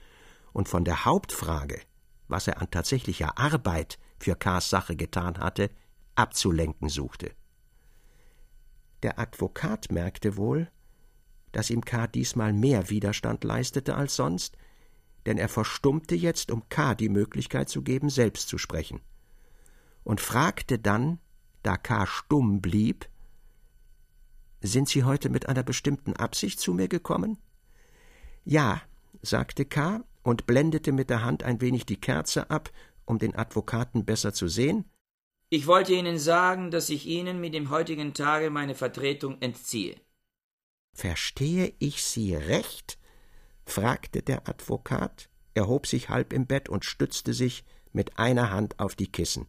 [0.52, 1.80] und von der Hauptfrage,
[2.28, 5.70] was er an tatsächlicher Arbeit für K.s Sache getan hatte,
[6.14, 7.32] abzulenken suchte.
[9.02, 10.70] Der Advokat merkte wohl,
[11.52, 12.06] dass ihm K.
[12.06, 14.56] diesmal mehr Widerstand leistete als sonst,
[15.26, 16.94] denn er verstummte jetzt, um K.
[16.94, 19.00] die Möglichkeit zu geben, selbst zu sprechen,
[20.04, 21.18] und fragte dann,
[21.62, 22.06] da K.
[22.06, 23.08] stumm blieb,
[24.60, 27.38] Sind Sie heute mit einer bestimmten Absicht zu mir gekommen?
[28.44, 28.82] Ja,
[29.20, 30.04] sagte K.
[30.22, 32.70] und blendete mit der Hand ein wenig die Kerze ab,
[33.04, 34.84] um den Advokaten besser zu sehen.
[35.48, 39.96] Ich wollte Ihnen sagen, dass ich Ihnen mit dem heutigen Tage meine Vertretung entziehe.
[40.92, 42.98] Verstehe ich Sie recht?
[43.66, 48.94] Fragte der Advokat, erhob sich halb im Bett und stützte sich mit einer Hand auf
[48.94, 49.46] die Kissen.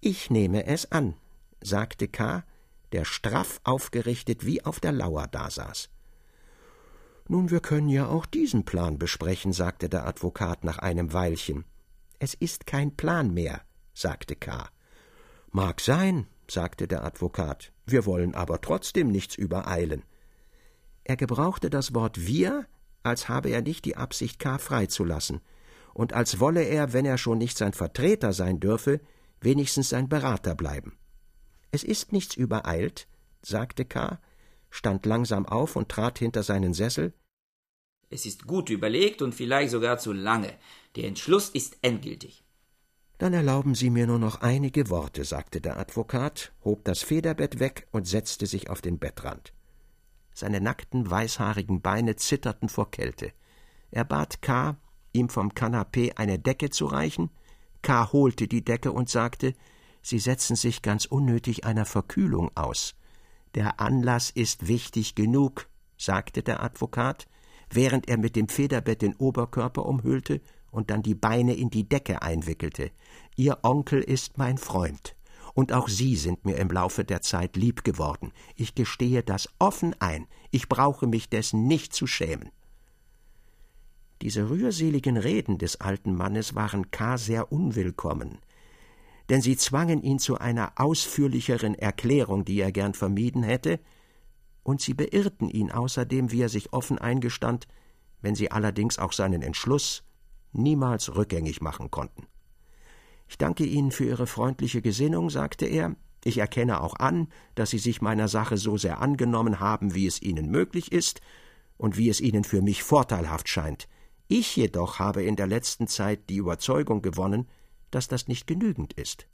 [0.00, 1.14] Ich nehme es an,
[1.60, 2.44] sagte K.,
[2.92, 5.88] der straff aufgerichtet wie auf der Lauer dasaß.
[7.28, 11.64] Nun, wir können ja auch diesen Plan besprechen, sagte der Advokat nach einem Weilchen.
[12.18, 13.62] Es ist kein Plan mehr,
[13.94, 14.68] sagte K.
[15.50, 20.04] Mag sein, sagte der Advokat, wir wollen aber trotzdem nichts übereilen.
[21.04, 22.66] Er gebrauchte das Wort wir
[23.02, 24.58] als habe er nicht die Absicht, K.
[24.58, 25.40] freizulassen,
[25.94, 29.00] und als wolle er, wenn er schon nicht sein Vertreter sein dürfe,
[29.40, 30.96] wenigstens sein Berater bleiben.
[31.70, 33.08] Es ist nichts übereilt,
[33.42, 34.20] sagte K.,
[34.70, 37.12] stand langsam auf und trat hinter seinen Sessel.
[38.08, 40.52] Es ist gut überlegt und vielleicht sogar zu lange.
[40.96, 42.44] Der Entschluss ist endgültig.
[43.18, 47.86] Dann erlauben Sie mir nur noch einige Worte, sagte der Advokat, hob das Federbett weg
[47.90, 49.52] und setzte sich auf den Bettrand.
[50.34, 53.32] Seine nackten, weißhaarigen Beine zitterten vor Kälte.
[53.90, 54.76] Er bat K.,
[55.12, 57.30] ihm vom Kanapee eine Decke zu reichen.
[57.82, 58.12] K.
[58.12, 59.54] holte die Decke und sagte,
[60.00, 62.94] Sie setzen sich ganz unnötig einer Verkühlung aus.
[63.54, 67.28] Der Anlass ist wichtig genug, sagte der Advokat,
[67.70, 72.22] während er mit dem Federbett den Oberkörper umhüllte und dann die Beine in die Decke
[72.22, 72.90] einwickelte.
[73.36, 75.14] Ihr Onkel ist mein Freund
[75.54, 78.32] und auch Sie sind mir im Laufe der Zeit lieb geworden.
[78.56, 80.26] Ich gestehe das offen ein.
[80.50, 82.50] Ich brauche mich dessen nicht zu schämen.
[84.22, 87.18] Diese rührseligen Reden des alten Mannes waren K.
[87.18, 88.38] sehr unwillkommen,
[89.28, 93.80] denn sie zwangen ihn zu einer ausführlicheren Erklärung, die er gern vermieden hätte,
[94.62, 97.66] und sie beirrten ihn außerdem, wie er sich offen eingestand,
[98.20, 100.04] wenn sie allerdings auch seinen Entschluss
[100.52, 102.28] niemals rückgängig machen konnten.
[103.32, 105.96] Ich danke Ihnen für Ihre freundliche Gesinnung, sagte er.
[106.22, 110.20] Ich erkenne auch an, dass Sie sich meiner Sache so sehr angenommen haben, wie es
[110.20, 111.22] Ihnen möglich ist
[111.78, 113.88] und wie es Ihnen für mich vorteilhaft scheint.
[114.28, 117.48] Ich jedoch habe in der letzten Zeit die Überzeugung gewonnen,
[117.90, 119.26] dass das nicht genügend ist.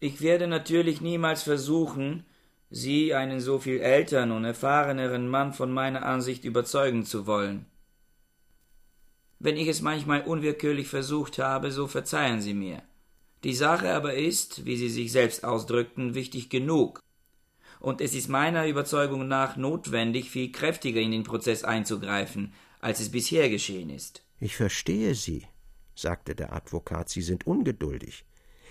[0.00, 2.26] Ich werde natürlich niemals versuchen,
[2.68, 7.64] Sie, einen so viel älteren und erfahreneren Mann, von meiner Ansicht überzeugen zu wollen.
[9.38, 12.82] Wenn ich es manchmal unwillkürlich versucht habe, so verzeihen Sie mir.
[13.44, 17.00] Die Sache aber ist, wie Sie sich selbst ausdrückten, wichtig genug.
[17.80, 23.10] Und es ist meiner Überzeugung nach notwendig, viel kräftiger in den Prozess einzugreifen, als es
[23.10, 24.24] bisher geschehen ist.
[24.40, 25.46] Ich verstehe Sie,
[25.94, 28.24] sagte der Advokat, Sie sind ungeduldig.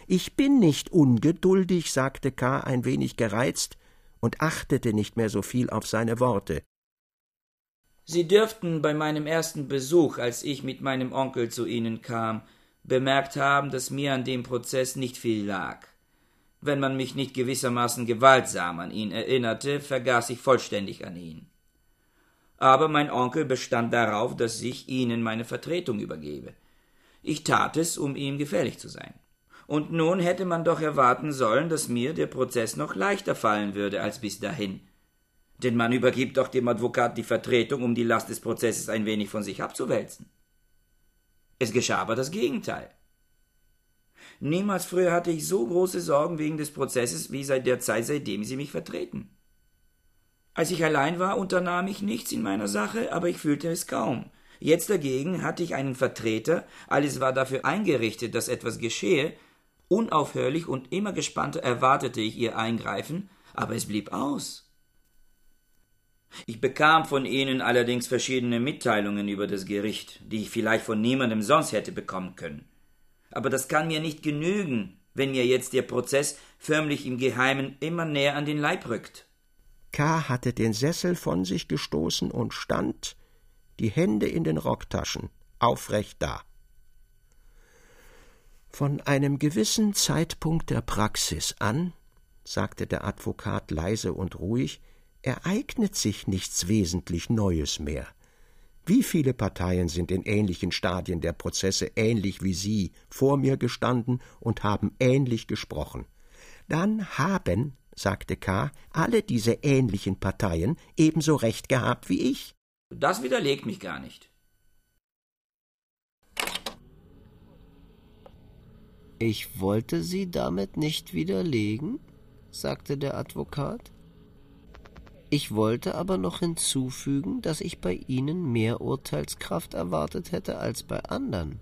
[0.07, 2.61] Ich bin nicht ungeduldig, sagte K.
[2.61, 3.77] ein wenig gereizt
[4.19, 6.63] und achtete nicht mehr so viel auf seine Worte.
[8.05, 12.41] Sie dürften bei meinem ersten Besuch, als ich mit meinem Onkel zu Ihnen kam,
[12.87, 15.85] bemerkt haben, dass mir an dem Prozess nicht viel lag.
[16.61, 21.47] Wenn man mich nicht gewissermaßen gewaltsam an ihn erinnerte, vergaß ich vollständig an ihn.
[22.57, 26.53] Aber mein Onkel bestand darauf, dass ich ihnen meine Vertretung übergebe.
[27.21, 29.13] Ich tat es, um ihm gefällig zu sein.
[29.67, 34.01] Und nun hätte man doch erwarten sollen, dass mir der Prozess noch leichter fallen würde
[34.01, 34.79] als bis dahin.
[35.61, 39.29] Denn man übergibt doch dem Advokat die Vertretung, um die Last des Prozesses ein wenig
[39.29, 40.27] von sich abzuwälzen.
[41.59, 42.89] Es geschah aber das Gegenteil.
[44.39, 48.43] Niemals früher hatte ich so große Sorgen wegen des Prozesses wie seit der Zeit, seitdem
[48.43, 49.29] Sie mich vertreten.
[50.53, 54.31] Als ich allein war, unternahm ich nichts in meiner Sache, aber ich fühlte es kaum.
[54.59, 59.33] Jetzt dagegen hatte ich einen Vertreter, alles war dafür eingerichtet, dass etwas geschehe,
[59.87, 64.66] unaufhörlich und immer gespannter erwartete ich ihr Eingreifen, aber es blieb aus.
[66.45, 71.41] Ich bekam von Ihnen allerdings verschiedene Mitteilungen über das Gericht, die ich vielleicht von niemandem
[71.41, 72.67] sonst hätte bekommen können.
[73.31, 78.05] Aber das kann mir nicht genügen, wenn mir jetzt der Prozess förmlich im Geheimen immer
[78.05, 79.25] näher an den Leib rückt.
[79.91, 80.29] K.
[80.29, 83.15] hatte den Sessel von sich gestoßen und stand,
[83.79, 86.41] die Hände in den Rocktaschen, aufrecht da.
[88.69, 91.93] Von einem gewissen Zeitpunkt der Praxis an,
[92.43, 94.81] sagte der Advokat leise und ruhig,
[95.27, 98.07] ereignet sich nichts wesentlich Neues mehr.
[98.85, 104.21] Wie viele Parteien sind in ähnlichen Stadien der Prozesse ähnlich wie Sie vor mir gestanden
[104.39, 106.05] und haben ähnlich gesprochen?
[106.69, 112.55] Dann haben, sagte K., alle diese ähnlichen Parteien ebenso recht gehabt wie ich.
[112.89, 114.31] Das widerlegt mich gar nicht.
[119.19, 121.99] Ich wollte Sie damit nicht widerlegen,
[122.49, 123.91] sagte der Advokat.
[125.29, 131.03] Ich wollte aber noch hinzufügen, dass ich bei Ihnen mehr Urteilskraft erwartet hätte als bei
[131.03, 131.59] anderen.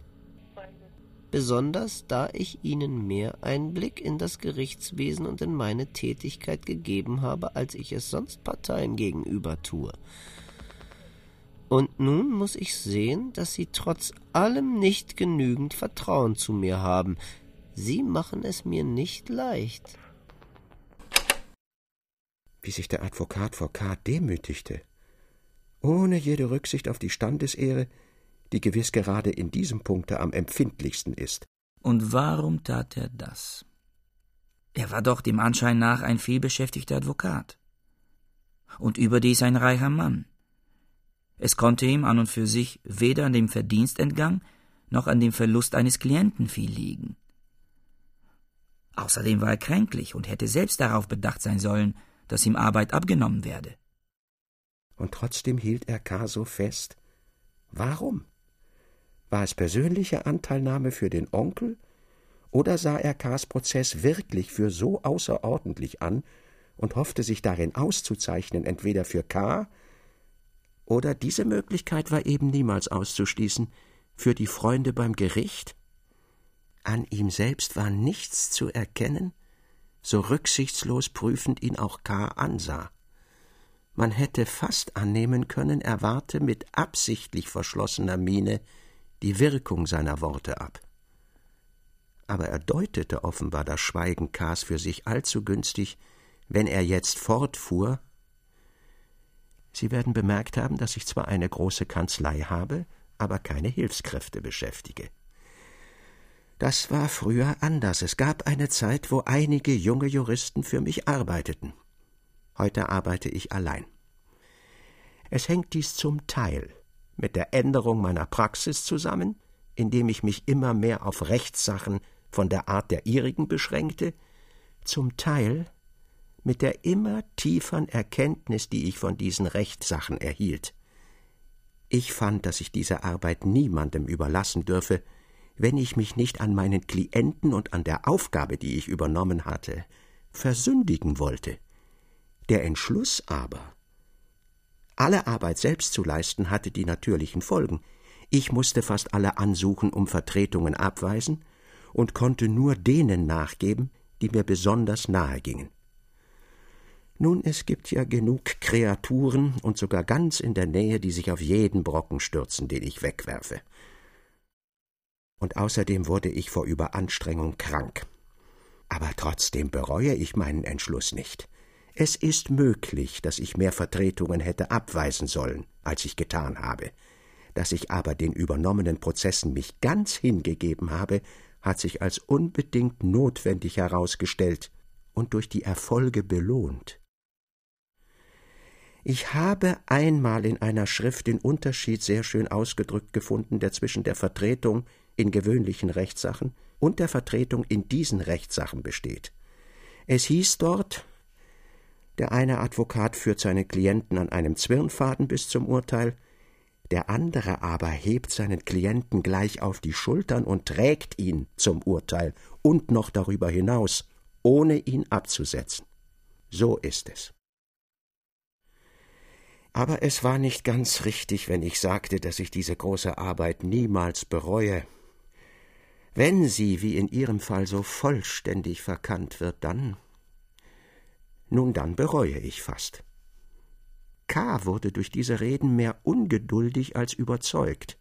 [1.32, 7.56] Besonders da ich Ihnen mehr Einblick in das Gerichtswesen und in meine Tätigkeit gegeben habe,
[7.56, 9.92] als ich es sonst Parteien gegenüber tue.
[11.68, 17.18] Und nun muss ich sehen, dass Sie trotz allem nicht genügend Vertrauen zu mir haben.
[17.74, 19.98] Sie machen es mir nicht leicht
[22.66, 23.96] wie sich der Advokat vor K.
[23.96, 24.82] demütigte,
[25.82, 27.88] ohne jede Rücksicht auf die Standesehre,
[28.52, 31.46] die gewiss gerade in diesem Punkte am empfindlichsten ist.
[31.82, 33.66] Und warum tat er das?
[34.74, 37.58] Er war doch dem Anschein nach ein vielbeschäftigter Advokat.
[38.80, 40.26] Und überdies ein reicher Mann.
[41.38, 44.42] Es konnte ihm an und für sich weder an dem Verdienstentgang
[44.90, 47.16] noch an dem Verlust eines Klienten viel liegen.
[48.96, 51.96] Außerdem war er kränklich und hätte selbst darauf bedacht sein sollen,
[52.28, 53.76] dass ihm Arbeit abgenommen werde.
[54.96, 56.28] Und trotzdem hielt er K.
[56.28, 56.96] so fest.
[57.72, 58.26] Warum?
[59.30, 61.78] War es persönliche Anteilnahme für den Onkel,
[62.52, 66.24] oder sah er K.s Prozess wirklich für so außerordentlich an
[66.78, 69.68] und hoffte sich darin auszuzeichnen, entweder für K.
[70.86, 73.68] oder diese Möglichkeit war eben niemals auszuschließen,
[74.16, 75.76] für die Freunde beim Gericht?
[76.84, 79.34] An ihm selbst war nichts zu erkennen,
[80.06, 82.28] so rücksichtslos prüfend ihn auch K.
[82.28, 82.92] ansah.
[83.96, 88.62] Man hätte fast annehmen können, er warte mit absichtlich verschlossener Miene
[89.24, 90.80] die Wirkung seiner Worte ab.
[92.28, 95.98] Aber er deutete offenbar das Schweigen K.s für sich allzu günstig,
[96.50, 98.00] wenn er jetzt fortfuhr.
[99.74, 102.86] Sie werden bemerkt haben, dass ich zwar eine große Kanzlei habe,
[103.18, 105.10] aber keine Hilfskräfte beschäftige.
[106.58, 108.02] Das war früher anders.
[108.02, 111.74] Es gab eine Zeit, wo einige junge Juristen für mich arbeiteten.
[112.58, 113.86] Heute arbeite ich allein.
[115.30, 116.74] Es hängt dies zum Teil
[117.18, 119.40] mit der Änderung meiner Praxis zusammen,
[119.76, 122.00] indem ich mich immer mehr auf Rechtssachen
[122.32, 124.14] von der Art der ihrigen beschränkte,
[124.86, 125.66] zum Teil
[126.44, 130.74] mit der immer tieferen Erkenntnis, die ich von diesen Rechtssachen erhielt.
[131.90, 135.04] Ich fand, dass ich diese Arbeit niemandem überlassen dürfe,
[135.58, 139.86] wenn ich mich nicht an meinen Klienten und an der Aufgabe, die ich übernommen hatte,
[140.32, 141.58] versündigen wollte.
[142.50, 143.74] Der Entschluss aber,
[144.96, 147.82] alle Arbeit selbst zu leisten, hatte die natürlichen Folgen.
[148.30, 151.44] Ich musste fast alle Ansuchen um Vertretungen abweisen
[151.94, 153.92] und konnte nur denen nachgeben,
[154.22, 155.70] die mir besonders nahe gingen.
[157.18, 161.40] Nun, es gibt ja genug Kreaturen und sogar ganz in der Nähe, die sich auf
[161.40, 163.62] jeden Brocken stürzen, den ich wegwerfe
[165.40, 168.06] und außerdem wurde ich vor Überanstrengung krank.
[168.90, 171.50] Aber trotzdem bereue ich meinen Entschluss nicht.
[171.94, 176.92] Es ist möglich, dass ich mehr Vertretungen hätte abweisen sollen, als ich getan habe.
[177.54, 181.22] Dass ich aber den übernommenen Prozessen mich ganz hingegeben habe,
[181.62, 184.72] hat sich als unbedingt notwendig herausgestellt
[185.14, 187.00] und durch die Erfolge belohnt.
[189.04, 194.16] Ich habe einmal in einer Schrift den Unterschied sehr schön ausgedrückt gefunden, der zwischen der
[194.16, 199.32] Vertretung in gewöhnlichen Rechtssachen und der Vertretung in diesen Rechtssachen besteht.
[200.08, 201.06] Es hieß dort
[202.18, 206.16] Der eine Advokat führt seinen Klienten an einem Zwirnfaden bis zum Urteil,
[206.92, 212.34] der andere aber hebt seinen Klienten gleich auf die Schultern und trägt ihn zum Urteil
[212.62, 214.08] und noch darüber hinaus,
[214.44, 215.86] ohne ihn abzusetzen.
[216.52, 217.34] So ist es.
[219.74, 224.24] Aber es war nicht ganz richtig, wenn ich sagte, dass ich diese große Arbeit niemals
[224.24, 224.88] bereue.
[226.16, 229.98] Wenn sie, wie in Ihrem Fall, so vollständig verkannt wird, dann.
[231.50, 233.04] Nun, dann bereue ich fast.
[234.28, 234.64] K.
[234.64, 237.98] wurde durch diese Reden mehr ungeduldig als überzeugt.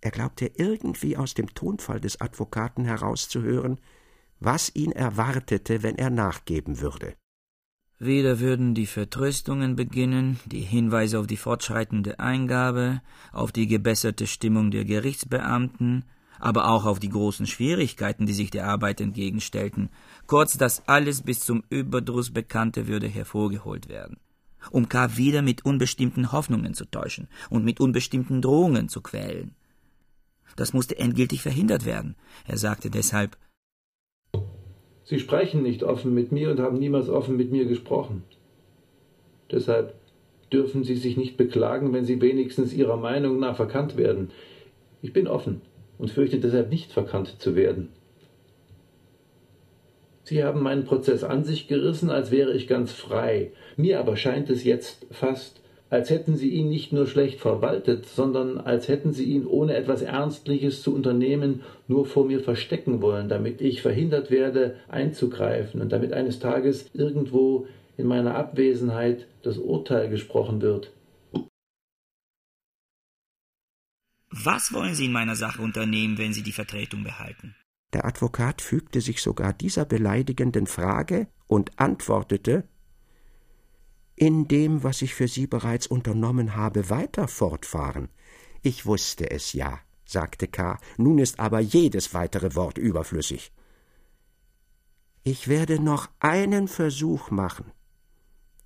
[0.00, 3.78] Er glaubte irgendwie aus dem Tonfall des Advokaten herauszuhören,
[4.40, 7.14] was ihn erwartete, wenn er nachgeben würde.
[8.00, 13.00] Wieder würden die Vertröstungen beginnen, die Hinweise auf die fortschreitende Eingabe,
[13.30, 16.04] auf die gebesserte Stimmung der Gerichtsbeamten,
[16.42, 19.90] aber auch auf die großen Schwierigkeiten, die sich der Arbeit entgegenstellten.
[20.26, 24.16] Kurz, das alles bis zum Überdruss Bekannte würde hervorgeholt werden,
[24.72, 25.16] um K.
[25.16, 29.54] wieder mit unbestimmten Hoffnungen zu täuschen und mit unbestimmten Drohungen zu quälen.
[30.56, 32.16] Das musste endgültig verhindert werden.
[32.44, 33.38] Er sagte deshalb
[35.04, 38.24] Sie sprechen nicht offen mit mir und haben niemals offen mit mir gesprochen.
[39.50, 39.94] Deshalb
[40.52, 44.30] dürfen Sie sich nicht beklagen, wenn Sie wenigstens Ihrer Meinung nach verkannt werden.
[45.02, 45.60] Ich bin offen
[45.98, 47.88] und fürchte deshalb nicht verkannt zu werden.
[50.24, 53.50] Sie haben meinen Prozess an sich gerissen, als wäre ich ganz frei.
[53.76, 58.56] Mir aber scheint es jetzt fast, als hätten sie ihn nicht nur schlecht verwaltet, sondern
[58.56, 63.60] als hätten sie ihn ohne etwas Ernstliches zu unternehmen nur vor mir verstecken wollen, damit
[63.60, 67.66] ich verhindert werde, einzugreifen und damit eines Tages irgendwo
[67.98, 70.90] in meiner Abwesenheit das Urteil gesprochen wird.
[74.32, 77.54] Was wollen Sie in meiner Sache unternehmen, wenn Sie die Vertretung behalten?
[77.92, 82.66] Der Advokat fügte sich sogar dieser beleidigenden Frage und antwortete
[84.16, 88.08] in dem, was ich für Sie bereits unternommen habe, weiter fortfahren.
[88.62, 93.52] Ich wusste es ja, sagte K., nun ist aber jedes weitere Wort überflüssig.
[95.24, 97.70] Ich werde noch einen Versuch machen,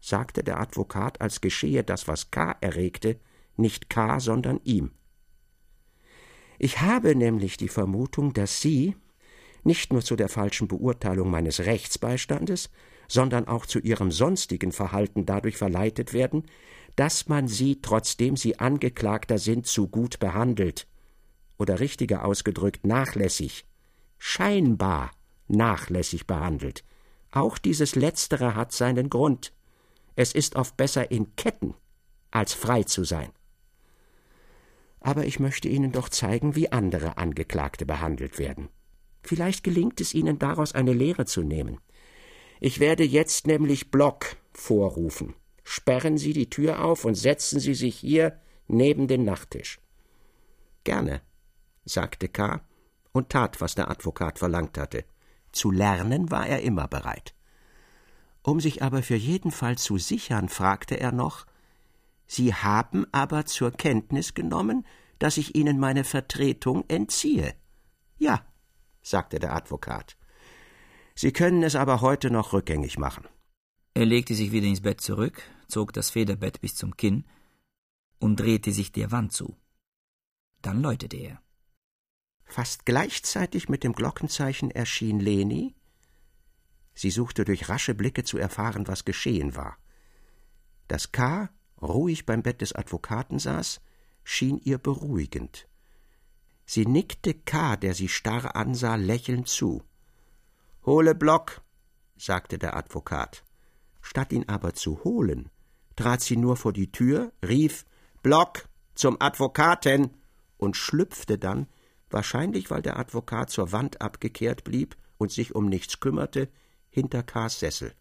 [0.01, 2.57] sagte der Advokat, als geschehe das, was K.
[2.61, 3.19] erregte,
[3.57, 4.93] nicht K., sondern ihm.
[6.59, 8.97] Ich habe nämlich die Vermutung, dass Sie
[9.65, 12.71] nicht nur zu der falschen Beurteilung meines Rechtsbeistandes,
[13.09, 16.45] sondern auch zu ihrem sonstigen Verhalten dadurch verleitet werden,
[16.95, 20.87] dass man sie, trotzdem sie Angeklagter sind, zu gut behandelt,
[21.59, 23.67] oder richtiger ausgedrückt nachlässig,
[24.19, 25.11] scheinbar
[25.49, 26.85] nachlässig behandelt.
[27.31, 29.53] Auch dieses Letztere hat seinen Grund.
[30.17, 31.75] Es ist oft besser in Ketten,
[32.31, 33.31] als frei zu sein.
[35.07, 38.71] Aber ich möchte Ihnen doch zeigen, wie andere Angeklagte behandelt werden.
[39.23, 41.79] Vielleicht gelingt es Ihnen daraus eine Lehre zu nehmen.
[42.59, 45.35] Ich werde jetzt nämlich Block vorrufen.
[45.63, 49.79] Sperren Sie die Tür auf und setzen Sie sich hier neben den Nachttisch.
[50.83, 51.21] Gerne,
[51.85, 52.63] sagte K.
[53.13, 55.05] und tat, was der Advokat verlangt hatte.
[55.53, 57.33] Zu lernen war er immer bereit.
[58.43, 61.47] Um sich aber für jeden Fall zu sichern, fragte er noch
[62.27, 64.87] Sie haben aber zur Kenntnis genommen,
[65.19, 67.55] dass ich Ihnen meine Vertretung entziehe.
[68.19, 68.45] Ja,
[69.03, 70.17] sagte der Advokat.
[71.15, 73.27] Sie können es aber heute noch rückgängig machen.
[73.95, 77.25] Er legte sich wieder ins Bett zurück, zog das Federbett bis zum Kinn
[78.19, 79.57] und drehte sich der Wand zu.
[80.61, 81.41] Dann läutete er.
[82.45, 85.75] Fast gleichzeitig mit dem Glockenzeichen erschien Leni.
[86.95, 89.79] Sie suchte durch rasche Blicke zu erfahren, was geschehen war.
[90.89, 91.49] Dass K.
[91.81, 93.81] ruhig beim Bett des Advokaten saß,
[94.25, 95.69] schien ihr beruhigend.
[96.65, 99.83] Sie nickte K., der sie starr ansah, lächelnd zu.
[100.85, 101.63] Hole Block,
[102.17, 103.45] sagte der Advokat.
[104.01, 105.49] Statt ihn aber zu holen,
[105.95, 107.85] trat sie nur vor die Tür, rief
[108.23, 110.11] Block zum Advokaten
[110.57, 111.67] und schlüpfte dann,
[112.11, 116.49] wahrscheinlich weil der Advokat zur Wand abgekehrt blieb und sich um nichts kümmerte,
[116.89, 117.95] hinter Kars Sessel.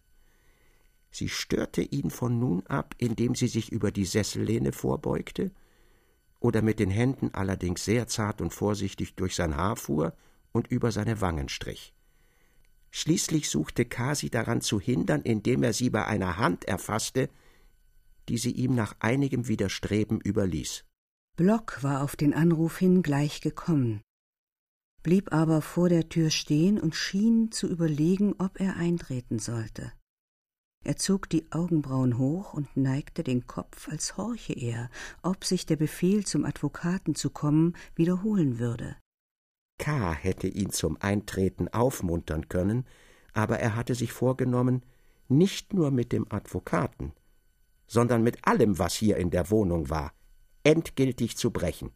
[1.16, 5.50] Sie störte ihn von nun ab, indem sie sich über die Sessellehne vorbeugte
[6.40, 10.14] oder mit den Händen allerdings sehr zart und vorsichtig durch sein Haar fuhr
[10.52, 11.94] und über seine Wangen strich.
[12.90, 17.30] Schließlich suchte Kasi daran zu hindern, indem er sie bei einer Hand erfasste,
[18.28, 20.84] die sie ihm nach einigem Widerstreben überließ.
[21.34, 24.02] Block war auf den Anruf hin gleich gekommen,
[25.02, 29.92] blieb aber vor der Tür stehen und schien zu überlegen, ob er eintreten sollte.
[30.84, 34.88] Er zog die Augenbrauen hoch und neigte den Kopf, als horche er,
[35.22, 38.96] ob sich der Befehl, zum Advokaten zu kommen, wiederholen würde.
[39.78, 40.12] K.
[40.12, 42.86] hätte ihn zum Eintreten aufmuntern können,
[43.32, 44.82] aber er hatte sich vorgenommen,
[45.28, 47.12] nicht nur mit dem Advokaten,
[47.86, 50.12] sondern mit allem, was hier in der Wohnung war,
[50.62, 51.92] endgültig zu brechen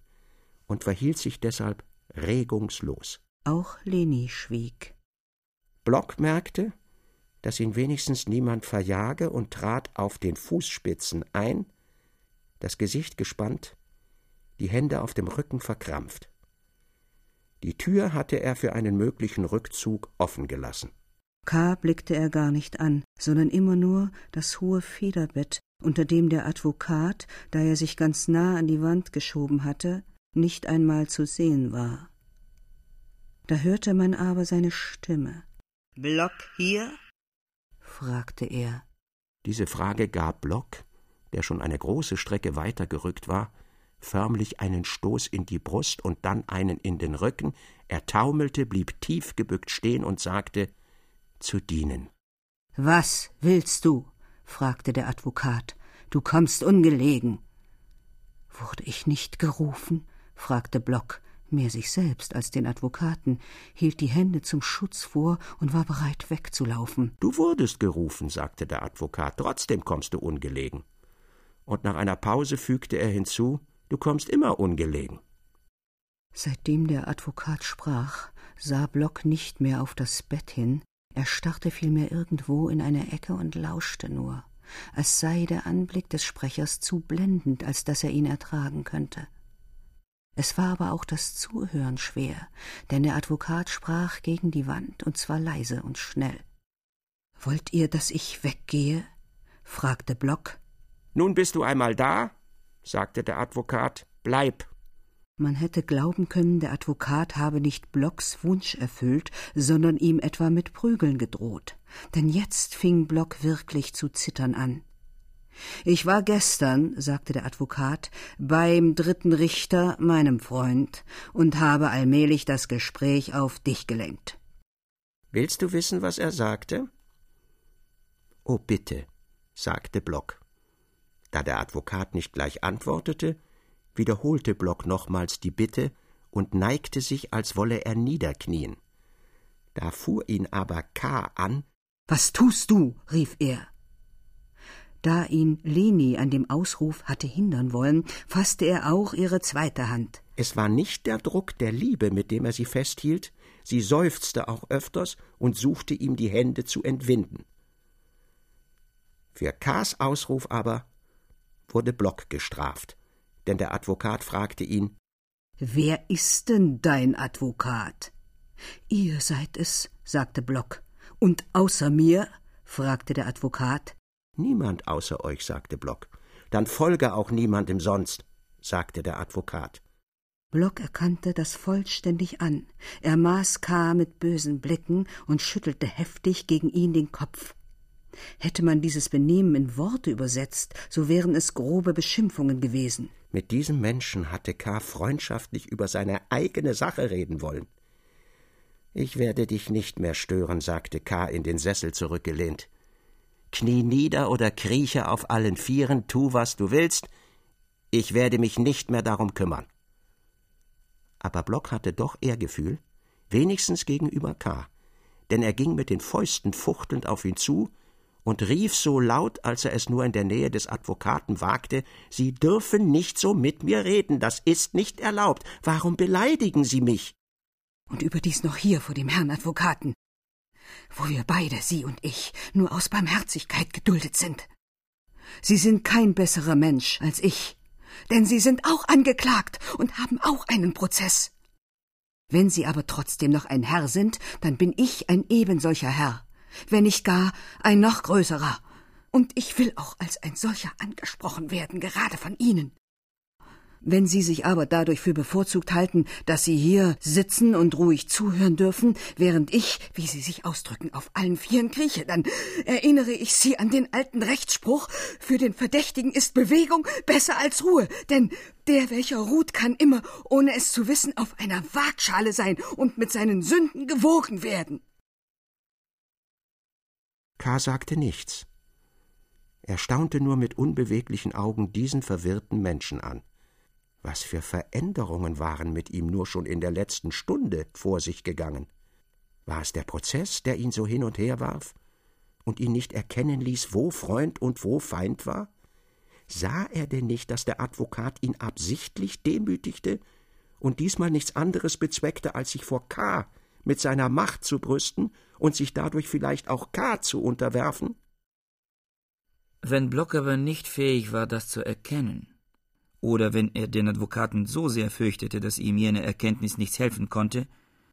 [0.66, 3.20] und verhielt sich deshalb regungslos.
[3.45, 4.95] Auch Leni schwieg.
[5.85, 6.72] Block merkte,
[7.43, 11.66] dass ihn wenigstens niemand verjage und trat auf den Fußspitzen ein,
[12.59, 13.76] das Gesicht gespannt,
[14.59, 16.30] die Hände auf dem Rücken verkrampft.
[17.62, 20.91] Die Tür hatte er für einen möglichen Rückzug offen gelassen.
[21.47, 21.74] K.
[21.74, 27.26] blickte er gar nicht an, sondern immer nur das hohe Federbett, unter dem der Advokat,
[27.51, 32.11] da er sich ganz nah an die Wand geschoben hatte, nicht einmal zu sehen war.
[33.47, 35.43] Da hörte man aber seine Stimme.
[35.97, 36.93] Block hier?
[37.91, 38.82] Fragte er.
[39.47, 40.84] Diese Frage gab Block,
[41.32, 43.53] der schon eine große Strecke weitergerückt war,
[43.99, 47.53] förmlich einen Stoß in die Brust und dann einen in den Rücken,
[47.88, 50.68] er taumelte, blieb tief gebückt stehen und sagte
[51.41, 52.09] Zu dienen.
[52.76, 54.07] Was willst du?
[54.45, 55.76] fragte der Advokat.
[56.11, 57.41] Du kommst ungelegen.
[58.49, 60.07] Wurde ich nicht gerufen?
[60.34, 61.20] fragte Block,
[61.53, 63.38] mehr sich selbst als den Advokaten,
[63.74, 67.12] hielt die Hände zum Schutz vor und war bereit wegzulaufen.
[67.20, 70.84] Du wurdest gerufen, sagte der Advokat, trotzdem kommst du ungelegen.
[71.64, 75.18] Und nach einer Pause fügte er hinzu Du kommst immer ungelegen.
[76.32, 80.82] Seitdem der Advokat sprach, sah Block nicht mehr auf das Bett hin,
[81.12, 84.44] er starrte vielmehr irgendwo in eine Ecke und lauschte nur,
[84.94, 89.26] als sei der Anblick des Sprechers zu blendend, als dass er ihn ertragen könnte.
[90.37, 92.49] Es war aber auch das Zuhören schwer,
[92.91, 96.39] denn der Advokat sprach gegen die Wand, und zwar leise und schnell.
[97.41, 99.05] Wollt ihr, dass ich weggehe?
[99.62, 100.59] fragte Block.
[101.14, 102.31] Nun bist du einmal da,
[102.83, 104.68] sagte der Advokat, bleib.
[105.37, 110.74] Man hätte glauben können, der Advokat habe nicht Blocks Wunsch erfüllt, sondern ihm etwa mit
[110.74, 111.78] Prügeln gedroht.
[112.14, 114.83] Denn jetzt fing Block wirklich zu zittern an.
[115.84, 122.68] Ich war gestern, sagte der Advokat, beim dritten Richter, meinem Freund, und habe allmählich das
[122.68, 124.38] Gespräch auf dich gelenkt.
[125.30, 126.88] Willst du wissen, was er sagte?
[128.44, 129.06] Oh bitte,
[129.54, 130.40] sagte Block.
[131.30, 133.36] Da der Advokat nicht gleich antwortete,
[133.94, 135.92] wiederholte Block nochmals die Bitte
[136.30, 138.76] und neigte sich, als wolle er niederknien.
[139.74, 141.30] Da fuhr ihn aber K.
[141.34, 141.64] an.
[142.08, 142.96] Was tust du?
[143.12, 143.70] rief er.
[145.03, 150.22] Da ihn Leni an dem Ausruf hatte hindern wollen, fasste er auch ihre zweite Hand.
[150.36, 153.32] Es war nicht der Druck der Liebe, mit dem er sie festhielt,
[153.64, 157.44] sie seufzte auch öfters und suchte ihm die Hände zu entwinden.
[159.32, 160.86] Für K.s Ausruf aber
[161.68, 162.96] wurde Block gestraft,
[163.46, 164.96] denn der Advokat fragte ihn
[165.59, 168.12] Wer ist denn dein Advokat?
[168.88, 170.82] Ihr seid es, sagte Block.
[171.18, 172.28] Und außer mir?
[172.64, 173.94] fragte der Advokat.
[174.41, 176.09] Niemand außer euch, sagte Block.
[176.51, 178.24] Dann folge auch niemandem sonst,
[178.61, 179.82] sagte der Advokat.
[180.51, 182.66] Block erkannte das vollständig an.
[183.03, 183.95] Er maß K.
[183.95, 187.55] mit bösen Blicken und schüttelte heftig gegen ihn den Kopf.
[188.38, 193.11] Hätte man dieses Benehmen in Worte übersetzt, so wären es grobe Beschimpfungen gewesen.
[193.30, 194.80] Mit diesem Menschen hatte K.
[194.80, 197.68] freundschaftlich über seine eigene Sache reden wollen.
[198.93, 201.26] Ich werde dich nicht mehr stören, sagte K.
[201.26, 202.68] in den Sessel zurückgelehnt.
[203.53, 207.09] Knie nieder oder krieche auf allen Vieren, tu, was du willst,
[207.90, 209.66] ich werde mich nicht mehr darum kümmern.
[211.18, 212.78] Aber Block hatte doch Ehrgefühl,
[213.28, 214.68] wenigstens gegenüber K.,
[215.30, 217.70] denn er ging mit den Fäusten fuchtelnd auf ihn zu
[218.24, 222.32] und rief so laut, als er es nur in der Nähe des Advokaten wagte Sie
[222.32, 225.44] dürfen nicht so mit mir reden, das ist nicht erlaubt.
[225.62, 227.14] Warum beleidigen Sie mich?
[227.88, 229.94] Und überdies noch hier vor dem Herrn Advokaten,
[230.95, 234.49] wo wir beide, Sie und ich, nur aus Barmherzigkeit geduldet sind.
[235.43, 237.57] Sie sind kein besserer Mensch als ich,
[238.11, 241.33] denn Sie sind auch angeklagt und haben auch einen Prozess.
[242.29, 246.25] Wenn Sie aber trotzdem noch ein Herr sind, dann bin ich ein ebensolcher Herr
[246.68, 248.59] wenn nicht gar ein noch größerer.
[249.11, 252.73] Und ich will auch als ein solcher angesprochen werden, gerade von Ihnen.
[253.83, 258.57] Wenn Sie sich aber dadurch für bevorzugt halten, dass Sie hier sitzen und ruhig zuhören
[258.57, 262.24] dürfen, während ich, wie Sie sich ausdrücken, auf allen Vieren krieche, dann
[262.66, 267.89] erinnere ich Sie an den alten Rechtsspruch, für den Verdächtigen ist Bewegung besser als Ruhe,
[268.11, 268.31] denn
[268.66, 273.11] der, welcher ruht, kann immer, ohne es zu wissen, auf einer Waagschale sein und mit
[273.11, 274.81] seinen Sünden gewogen werden.
[277.39, 277.59] K.
[277.59, 278.47] sagte nichts.
[279.62, 283.22] Er staunte nur mit unbeweglichen Augen diesen verwirrten Menschen an.
[284.03, 288.66] Was für Veränderungen waren mit ihm nur schon in der letzten Stunde vor sich gegangen?
[289.46, 291.74] War es der Prozess, der ihn so hin und her warf?
[292.44, 295.53] und ihn nicht erkennen ließ, wo Freund und wo Feind war?
[296.26, 300.01] Sah er denn nicht, dass der Advokat ihn absichtlich demütigte
[300.59, 303.28] und diesmal nichts anderes bezweckte, als sich vor K.
[303.64, 307.01] mit seiner Macht zu brüsten und sich dadurch vielleicht auch K.
[307.01, 307.96] zu unterwerfen?
[309.62, 312.30] Wenn Block aber nicht fähig war, das zu erkennen,
[313.01, 317.46] oder wenn er den Advokaten so sehr fürchtete, dass ihm jene Erkenntnis nichts helfen konnte,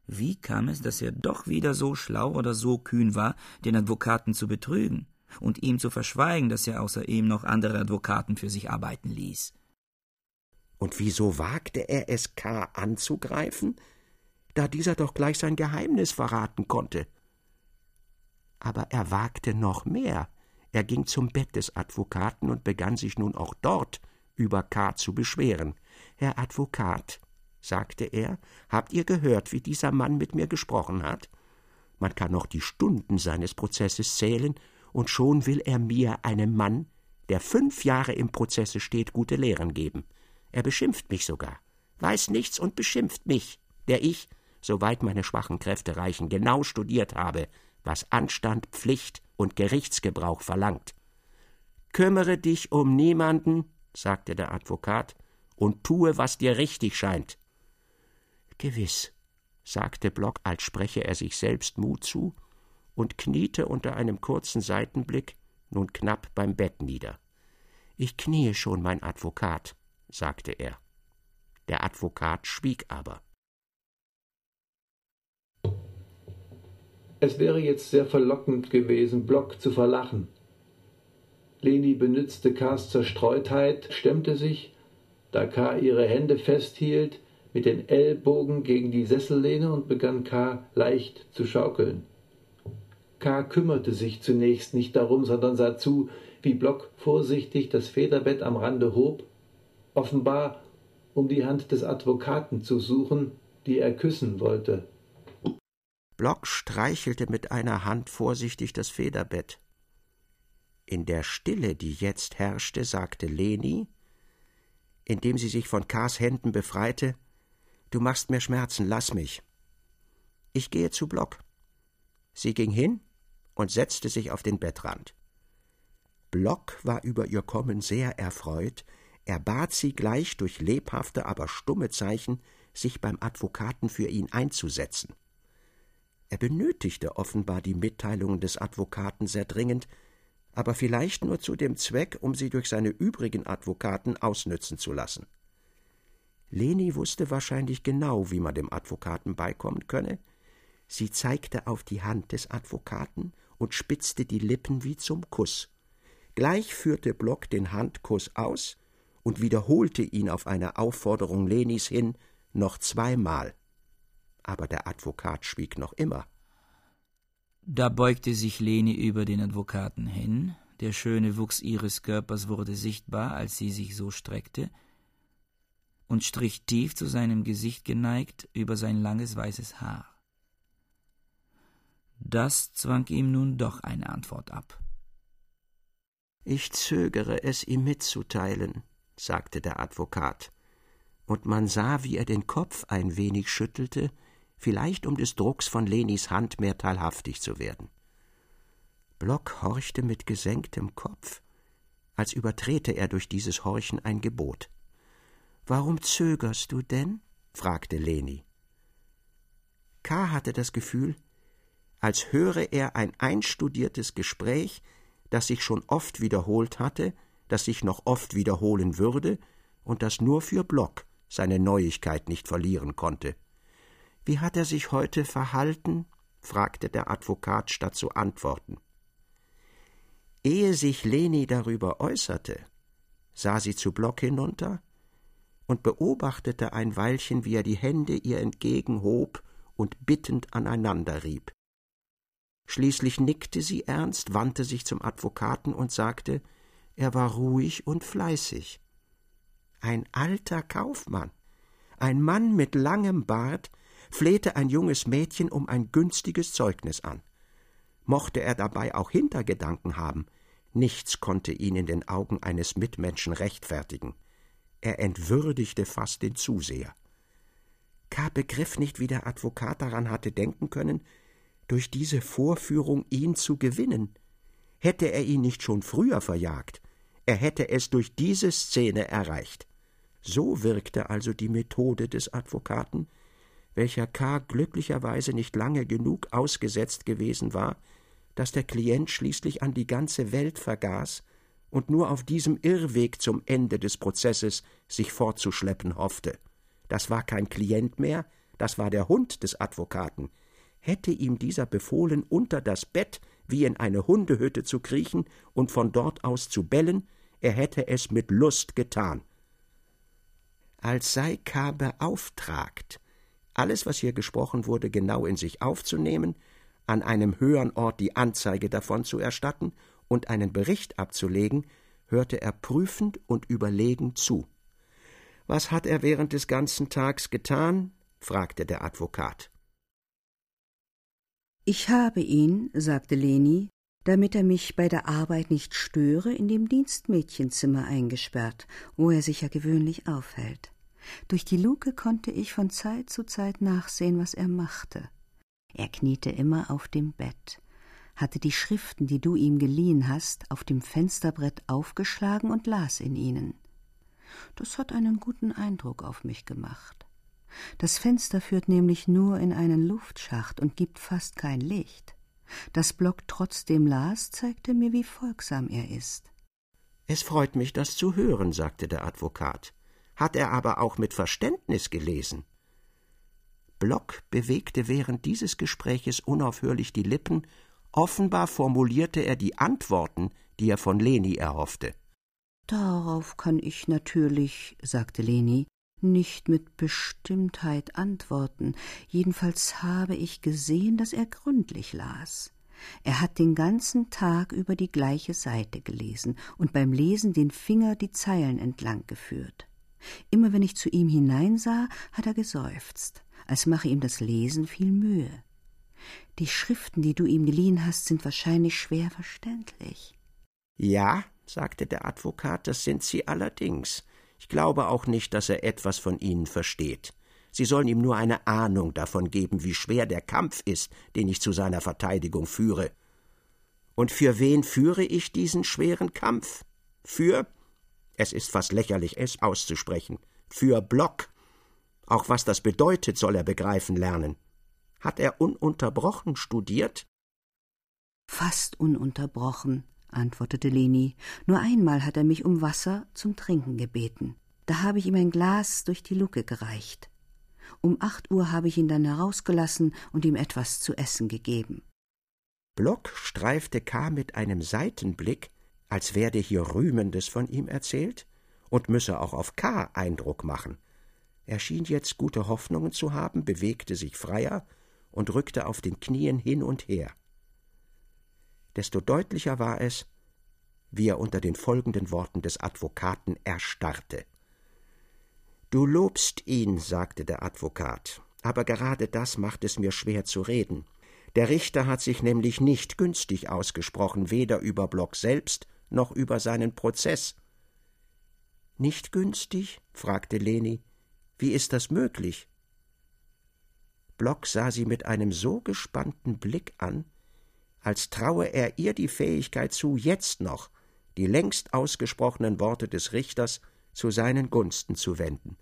[0.06, 4.34] wie kam es, dass er doch wieder so schlau oder so kühn war, den Advokaten
[4.34, 5.06] zu betrügen
[5.40, 9.52] und ihm zu verschweigen, dass er außer ihm noch andere Advokaten für sich arbeiten ließ?
[10.78, 12.70] Und wieso wagte er es, K.
[12.72, 13.76] anzugreifen,
[14.54, 17.06] da dieser doch gleich sein Geheimnis verraten konnte?
[18.60, 20.28] Aber er wagte noch mehr.
[20.72, 24.00] Er ging zum Bett des Advokaten und begann sich nun auch dort
[24.38, 24.94] über K.
[24.96, 25.74] zu beschweren.
[26.16, 27.20] Herr Advokat,
[27.60, 31.28] sagte er, habt ihr gehört, wie dieser Mann mit mir gesprochen hat?
[31.98, 34.54] Man kann noch die Stunden seines Prozesses zählen,
[34.92, 36.86] und schon will er mir, einem Mann,
[37.28, 40.04] der fünf Jahre im Prozesse steht, gute Lehren geben.
[40.50, 41.58] Er beschimpft mich sogar,
[41.98, 44.28] weiß nichts und beschimpft mich, der ich,
[44.62, 47.48] soweit meine schwachen Kräfte reichen, genau studiert habe,
[47.84, 50.94] was Anstand, Pflicht und Gerichtsgebrauch verlangt.
[51.92, 53.64] Kümmere dich um niemanden,
[53.94, 55.16] sagte der Advokat,
[55.56, 57.38] und tue, was dir richtig scheint.
[58.58, 59.12] Gewiss,
[59.64, 62.34] sagte Block, als spreche er sich selbst Mut zu,
[62.94, 65.36] und kniete unter einem kurzen Seitenblick
[65.70, 67.18] nun knapp beim Bett nieder.
[67.96, 69.76] Ich kniee schon, mein Advokat,
[70.08, 70.78] sagte er.
[71.68, 73.22] Der Advokat schwieg aber.
[77.20, 80.28] Es wäre jetzt sehr verlockend gewesen, Block zu verlachen.
[81.60, 84.74] Leni benützte Kars Zerstreutheit, stemmte sich,
[85.32, 85.78] da K.
[85.78, 87.18] ihre Hände festhielt,
[87.52, 90.64] mit den Ellbogen gegen die Sessellehne und begann K.
[90.74, 92.04] leicht zu schaukeln.
[93.18, 93.42] K.
[93.42, 96.08] kümmerte sich zunächst nicht darum, sondern sah zu,
[96.42, 99.24] wie Block vorsichtig das Federbett am Rande hob,
[99.94, 100.62] offenbar
[101.14, 103.32] um die Hand des Advokaten zu suchen,
[103.66, 104.84] die er küssen wollte.
[106.16, 109.58] Block streichelte mit einer Hand vorsichtig das Federbett.
[110.88, 113.88] In der Stille, die jetzt herrschte, sagte Leni,
[115.04, 117.14] indem sie sich von Kars Händen befreite,
[117.90, 119.42] Du machst mir Schmerzen, lass mich.
[120.54, 121.40] Ich gehe zu Block.
[122.32, 123.00] Sie ging hin
[123.54, 125.14] und setzte sich auf den Bettrand.
[126.30, 128.86] Block war über ihr Kommen sehr erfreut,
[129.26, 132.40] er bat sie gleich durch lebhafte, aber stumme Zeichen,
[132.72, 135.14] sich beim Advokaten für ihn einzusetzen.
[136.30, 139.86] Er benötigte offenbar die Mitteilungen des Advokaten sehr dringend,
[140.58, 145.24] aber vielleicht nur zu dem Zweck, um sie durch seine übrigen Advokaten ausnützen zu lassen.
[146.50, 150.18] Leni wusste wahrscheinlich genau, wie man dem Advokaten beikommen könne.
[150.88, 155.70] Sie zeigte auf die Hand des Advokaten und spitzte die Lippen wie zum Kuss.
[156.34, 158.78] Gleich führte Block den Handkuss aus
[159.22, 162.18] und wiederholte ihn auf eine Aufforderung Lenis hin
[162.52, 163.54] noch zweimal.
[164.42, 166.26] Aber der Advokat schwieg noch immer.
[167.70, 173.32] Da beugte sich Leni über den Advokaten hin, der schöne Wuchs ihres Körpers wurde sichtbar,
[173.32, 174.70] als sie sich so streckte,
[176.06, 180.06] und strich tief zu seinem Gesicht geneigt über sein langes weißes Haar.
[182.18, 184.82] Das zwang ihm nun doch eine Antwort ab.
[186.44, 188.82] Ich zögere es ihm mitzuteilen,
[189.14, 190.52] sagte der Advokat,
[191.26, 194.10] und man sah, wie er den Kopf ein wenig schüttelte,
[194.58, 197.88] vielleicht um des Drucks von Lenis Hand mehr teilhaftig zu werden.
[199.18, 201.40] Block horchte mit gesenktem Kopf,
[202.14, 204.68] als übertrete er durch dieses Horchen ein Gebot.
[205.66, 207.20] Warum zögerst du denn?
[207.54, 208.44] fragte Leni.
[210.02, 210.30] K.
[210.30, 211.16] hatte das Gefühl,
[212.00, 214.82] als höre er ein einstudiertes Gespräch,
[215.30, 217.12] das sich schon oft wiederholt hatte,
[217.48, 219.38] das sich noch oft wiederholen würde
[219.84, 223.34] und das nur für Block seine Neuigkeit nicht verlieren konnte.
[224.28, 226.04] Wie hat er sich heute verhalten?
[226.38, 228.76] fragte der Advokat statt zu antworten.
[230.44, 232.60] Ehe sich Leni darüber äußerte,
[233.32, 234.82] sah sie zu Block hinunter
[235.66, 239.42] und beobachtete ein Weilchen, wie er die Hände ihr entgegenhob
[239.76, 241.50] und bittend aneinanderrieb.
[242.66, 246.42] Schließlich nickte sie ernst, wandte sich zum Advokaten und sagte,
[246.96, 248.78] er war ruhig und fleißig.
[249.80, 251.30] Ein alter Kaufmann,
[251.96, 253.70] ein Mann mit langem Bart,
[254.10, 257.22] flehte ein junges Mädchen um ein günstiges Zeugnis an.
[258.04, 260.26] Mochte er dabei auch Hintergedanken haben,
[260.72, 264.14] nichts konnte ihn in den Augen eines Mitmenschen rechtfertigen.
[264.80, 266.94] Er entwürdigte fast den Zuseher.
[268.10, 268.30] K.
[268.30, 271.02] begriff nicht, wie der Advokat daran hatte denken können,
[271.66, 274.14] durch diese Vorführung ihn zu gewinnen.
[274.78, 276.80] Hätte er ihn nicht schon früher verjagt,
[277.26, 279.66] er hätte es durch diese Szene erreicht.
[280.22, 283.06] So wirkte also die Methode des Advokaten,
[283.78, 284.40] welcher K.
[284.40, 287.76] glücklicherweise nicht lange genug ausgesetzt gewesen war,
[288.34, 291.22] dass der Klient schließlich an die ganze Welt vergaß
[291.70, 296.40] und nur auf diesem Irrweg zum Ende des Prozesses sich fortzuschleppen hoffte.
[296.88, 298.26] Das war kein Klient mehr,
[298.58, 300.30] das war der Hund des Advokaten.
[300.80, 305.92] Hätte ihm dieser befohlen, unter das Bett wie in eine Hundehütte zu kriechen und von
[305.92, 307.06] dort aus zu bellen,
[307.40, 309.22] er hätte es mit Lust getan.
[310.78, 311.70] Als sei K.
[311.70, 313.00] beauftragt,
[313.58, 316.36] alles, was hier gesprochen wurde, genau in sich aufzunehmen,
[316.86, 319.72] an einem höheren Ort die Anzeige davon zu erstatten
[320.08, 321.66] und einen Bericht abzulegen,
[322.06, 324.46] hörte er prüfend und überlegen zu.
[325.46, 327.92] Was hat er während des ganzen Tags getan?
[328.20, 329.50] fragte der Advokat.
[331.64, 333.68] Ich habe ihn, sagte Leni,
[334.04, 338.66] damit er mich bei der Arbeit nicht störe, in dem Dienstmädchenzimmer eingesperrt,
[338.96, 340.72] wo er sich ja gewöhnlich aufhält.
[341.28, 345.08] Durch die Luke konnte ich von Zeit zu Zeit nachsehen, was er machte.
[345.74, 347.60] Er kniete immer auf dem Bett,
[348.16, 353.16] hatte die Schriften, die du ihm geliehen hast, auf dem Fensterbrett aufgeschlagen und las in
[353.16, 353.54] ihnen.
[354.56, 357.06] Das hat einen guten Eindruck auf mich gemacht.
[357.78, 362.14] Das Fenster führt nämlich nur in einen Luftschacht und gibt fast kein Licht.
[362.72, 366.30] Das Block trotzdem las, zeigte mir, wie folgsam er ist.
[367.06, 369.72] Es freut mich, das zu hören, sagte der Advokat.
[370.18, 372.44] Hat er aber auch mit Verständnis gelesen?
[373.78, 377.46] Block bewegte während dieses Gespräches unaufhörlich die Lippen,
[377.92, 381.94] offenbar formulierte er die Antworten, die er von Leni erhoffte.
[382.66, 385.68] Darauf kann ich natürlich, sagte Leni,
[386.00, 388.74] nicht mit Bestimmtheit antworten,
[389.06, 392.52] jedenfalls habe ich gesehen, dass er gründlich las.
[393.04, 397.94] Er hat den ganzen Tag über die gleiche Seite gelesen und beim Lesen den Finger
[397.94, 399.67] die Zeilen entlang geführt.
[400.30, 404.90] Immer wenn ich zu ihm hineinsah, hat er geseufzt, als mache ihm das Lesen viel
[404.90, 405.30] Mühe.
[406.38, 410.14] Die Schriften, die du ihm geliehen hast, sind wahrscheinlich schwer verständlich.
[410.76, 414.04] Ja, sagte der Advokat, das sind sie allerdings.
[414.38, 417.12] Ich glaube auch nicht, dass er etwas von ihnen versteht.
[417.50, 421.40] Sie sollen ihm nur eine Ahnung davon geben, wie schwer der Kampf ist, den ich
[421.40, 422.92] zu seiner Verteidigung führe.
[423.96, 426.64] Und für wen führe ich diesen schweren Kampf?
[427.04, 427.48] Für
[428.18, 430.18] es ist fast lächerlich, es auszusprechen,
[430.50, 431.30] für Block.
[432.06, 434.36] Auch was das bedeutet, soll er begreifen lernen.
[435.00, 437.06] Hat er ununterbrochen studiert?
[438.28, 441.14] Fast ununterbrochen, antwortete Leni.
[441.46, 444.34] Nur einmal hat er mich um Wasser zum Trinken gebeten.
[444.66, 447.08] Da habe ich ihm ein Glas durch die Luke gereicht.
[447.80, 451.82] Um acht Uhr habe ich ihn dann herausgelassen und ihm etwas zu essen gegeben.
[452.74, 454.10] Block streifte K.
[454.10, 455.50] mit einem Seitenblick,
[455.88, 458.26] als werde hier Rühmendes von ihm erzählt
[458.68, 459.90] und müsse auch auf K.
[459.94, 460.78] Eindruck machen.
[461.46, 464.66] Er schien jetzt gute Hoffnungen zu haben, bewegte sich freier
[465.10, 467.10] und rückte auf den Knien hin und her
[468.78, 470.06] desto deutlicher war es,
[470.92, 474.24] wie er unter den folgenden Worten des Advokaten erstarrte.
[475.70, 480.86] Du lobst ihn, sagte der Advokat, aber gerade das macht es mir schwer zu reden.
[481.34, 486.74] Der Richter hat sich nämlich nicht günstig ausgesprochen, weder über Block selbst noch über seinen
[486.74, 487.34] Prozess.
[488.76, 489.80] Nicht günstig?
[489.92, 490.82] fragte Leni.
[491.38, 492.48] Wie ist das möglich?
[494.16, 497.04] Block sah sie mit einem so gespannten Blick an,
[497.80, 500.70] als traue er ihr die Fähigkeit zu, jetzt noch
[501.16, 503.60] die längst ausgesprochenen Worte des Richters
[503.92, 505.56] zu seinen Gunsten zu wenden.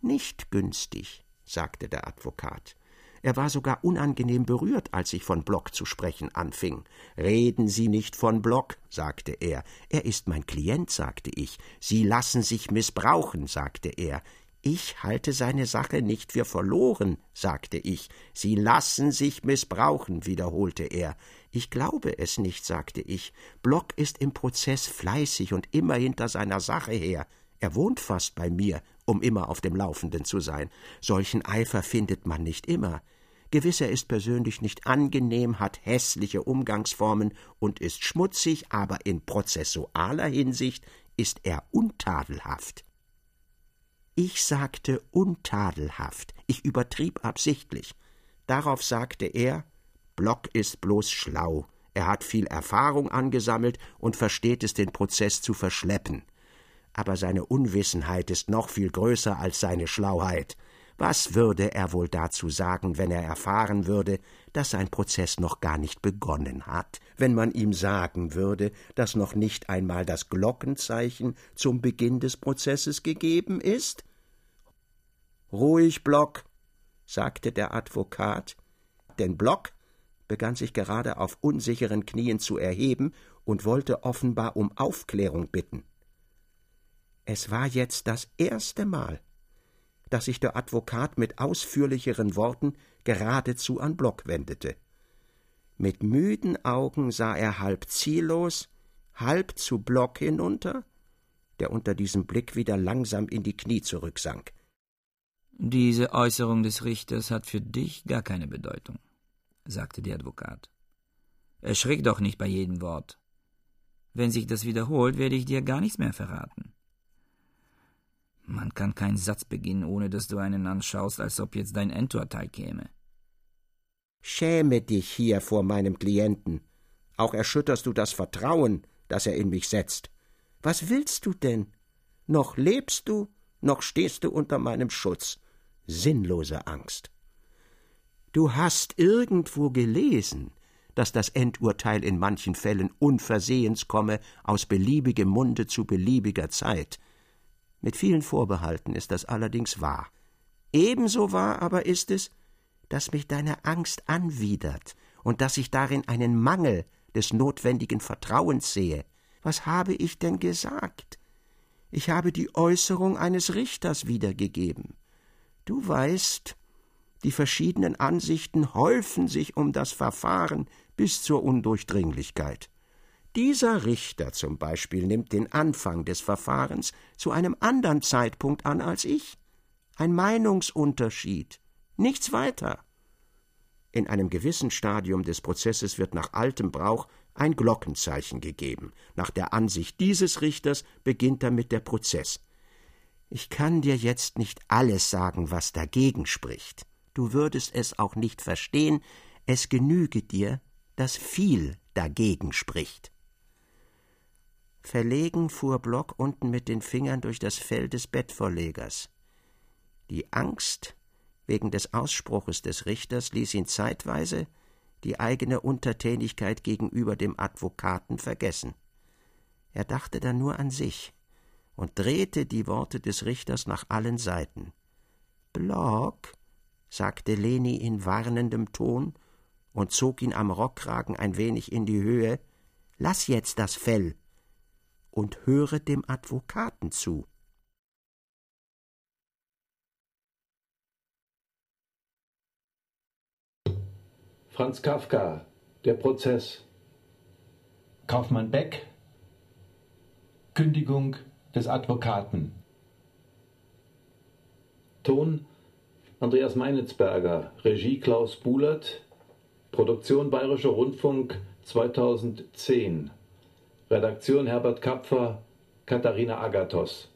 [0.00, 2.76] Nicht günstig, sagte der Advokat.
[3.22, 6.84] Er war sogar unangenehm berührt, als ich von Block zu sprechen anfing.
[7.16, 9.64] Reden Sie nicht von Block, sagte er.
[9.88, 11.58] Er ist mein Klient, sagte ich.
[11.80, 14.22] Sie lassen sich missbrauchen, sagte er.
[14.60, 18.08] Ich halte seine Sache nicht für verloren, sagte ich.
[18.32, 21.16] Sie lassen sich missbrauchen, wiederholte er.
[21.50, 23.32] Ich glaube es nicht, sagte ich.
[23.62, 27.26] Block ist im Prozess fleißig und immer hinter seiner Sache her.
[27.60, 30.70] Er wohnt fast bei mir, um immer auf dem Laufenden zu sein.
[31.00, 33.02] Solchen Eifer findet man nicht immer.
[33.50, 40.26] Gewiss, er ist persönlich nicht angenehm, hat hässliche Umgangsformen und ist schmutzig, aber in prozessualer
[40.26, 40.84] Hinsicht
[41.16, 42.84] ist er untadelhaft.
[44.14, 47.94] Ich sagte untadelhaft, ich übertrieb absichtlich.
[48.46, 49.64] Darauf sagte er,
[50.16, 55.54] Block ist bloß schlau, er hat viel Erfahrung angesammelt und versteht es, den Prozess zu
[55.54, 56.24] verschleppen.
[56.98, 60.56] Aber seine Unwissenheit ist noch viel größer als seine Schlauheit.
[60.96, 64.18] Was würde er wohl dazu sagen, wenn er erfahren würde,
[64.52, 69.36] dass sein Prozess noch gar nicht begonnen hat, wenn man ihm sagen würde, dass noch
[69.36, 74.02] nicht einmal das Glockenzeichen zum Beginn des Prozesses gegeben ist?
[75.52, 76.42] Ruhig, Block,
[77.06, 78.56] sagte der Advokat,
[79.20, 79.70] denn Block
[80.26, 83.12] begann sich gerade auf unsicheren Knien zu erheben
[83.44, 85.84] und wollte offenbar um Aufklärung bitten.
[87.30, 89.20] Es war jetzt das erste Mal,
[90.08, 92.72] dass sich der Advokat mit ausführlicheren Worten
[93.04, 94.76] geradezu an Block wendete.
[95.76, 98.70] Mit müden Augen sah er halb ziellos,
[99.12, 100.86] halb zu Block hinunter,
[101.60, 104.54] der unter diesem Blick wieder langsam in die Knie zurücksank.
[105.50, 108.98] Diese Äußerung des Richters hat für dich gar keine Bedeutung,
[109.66, 110.70] sagte der Advokat.
[111.60, 113.18] Erschrick doch nicht bei jedem Wort.
[114.14, 116.72] Wenn sich das wiederholt, werde ich dir gar nichts mehr verraten.
[118.50, 122.48] Man kann keinen Satz beginnen, ohne dass du einen anschaust, als ob jetzt dein Endurteil
[122.48, 122.88] käme.
[124.22, 126.62] Schäme dich hier vor meinem Klienten.
[127.18, 130.10] Auch erschütterst du das Vertrauen, das er in mich setzt.
[130.62, 131.74] Was willst du denn?
[132.26, 133.28] Noch lebst du,
[133.60, 135.38] noch stehst du unter meinem Schutz.
[135.86, 137.10] Sinnlose Angst.
[138.32, 140.52] Du hast irgendwo gelesen,
[140.94, 146.98] dass das Endurteil in manchen Fällen unversehens komme aus beliebigem Munde zu beliebiger Zeit,
[147.80, 150.08] mit vielen Vorbehalten ist das allerdings wahr.
[150.72, 152.30] Ebenso wahr aber ist es,
[152.88, 156.84] dass mich deine Angst anwidert und dass ich darin einen Mangel
[157.14, 159.04] des notwendigen Vertrauens sehe.
[159.42, 161.18] Was habe ich denn gesagt?
[161.90, 164.94] Ich habe die Äußerung eines Richters wiedergegeben.
[165.64, 166.56] Du weißt,
[167.24, 172.70] die verschiedenen Ansichten häufen sich um das Verfahren bis zur Undurchdringlichkeit.
[173.36, 179.04] Dieser Richter zum Beispiel nimmt den Anfang des Verfahrens zu einem anderen Zeitpunkt an als
[179.04, 179.38] ich.
[179.96, 181.60] Ein Meinungsunterschied.
[181.96, 182.84] Nichts weiter.
[183.92, 188.92] In einem gewissen Stadium des Prozesses wird nach altem Brauch ein Glockenzeichen gegeben.
[189.14, 192.40] Nach der Ansicht dieses Richters beginnt damit der Prozess.
[193.30, 196.86] Ich kann dir jetzt nicht alles sagen, was dagegen spricht.
[197.14, 199.00] Du würdest es auch nicht verstehen,
[199.46, 200.60] es genüge dir,
[200.96, 203.12] dass viel dagegen spricht.
[204.88, 209.10] Verlegen fuhr Block unten mit den Fingern durch das Fell des Bettvorlegers.
[210.08, 210.96] Die Angst
[211.46, 214.46] wegen des Ausspruches des Richters ließ ihn zeitweise
[215.04, 218.72] die eigene Untertänigkeit gegenüber dem Advokaten vergessen.
[219.74, 221.12] Er dachte dann nur an sich
[221.76, 224.72] und drehte die Worte des Richters nach allen Seiten.
[225.52, 226.32] Block,
[226.88, 229.12] sagte Leni in warnendem Ton
[229.74, 232.40] und zog ihn am Rockkragen ein wenig in die Höhe,
[232.96, 234.16] lass jetzt das Fell
[235.18, 237.26] und höre dem Advokaten zu.
[244.46, 245.44] Franz Kafka,
[245.84, 246.64] der Prozess.
[248.06, 248.86] Kaufmann Beck,
[250.54, 251.16] Kündigung
[251.52, 252.52] des Advokaten.
[255.02, 255.46] Ton
[256.20, 259.04] Andreas Meinitzberger, Regie Klaus Buhlert,
[259.72, 263.10] Produktion Bayerischer Rundfunk 2010.
[263.90, 265.38] Redaktion Herbert Kapfer,
[265.86, 267.06] Katharina Agathos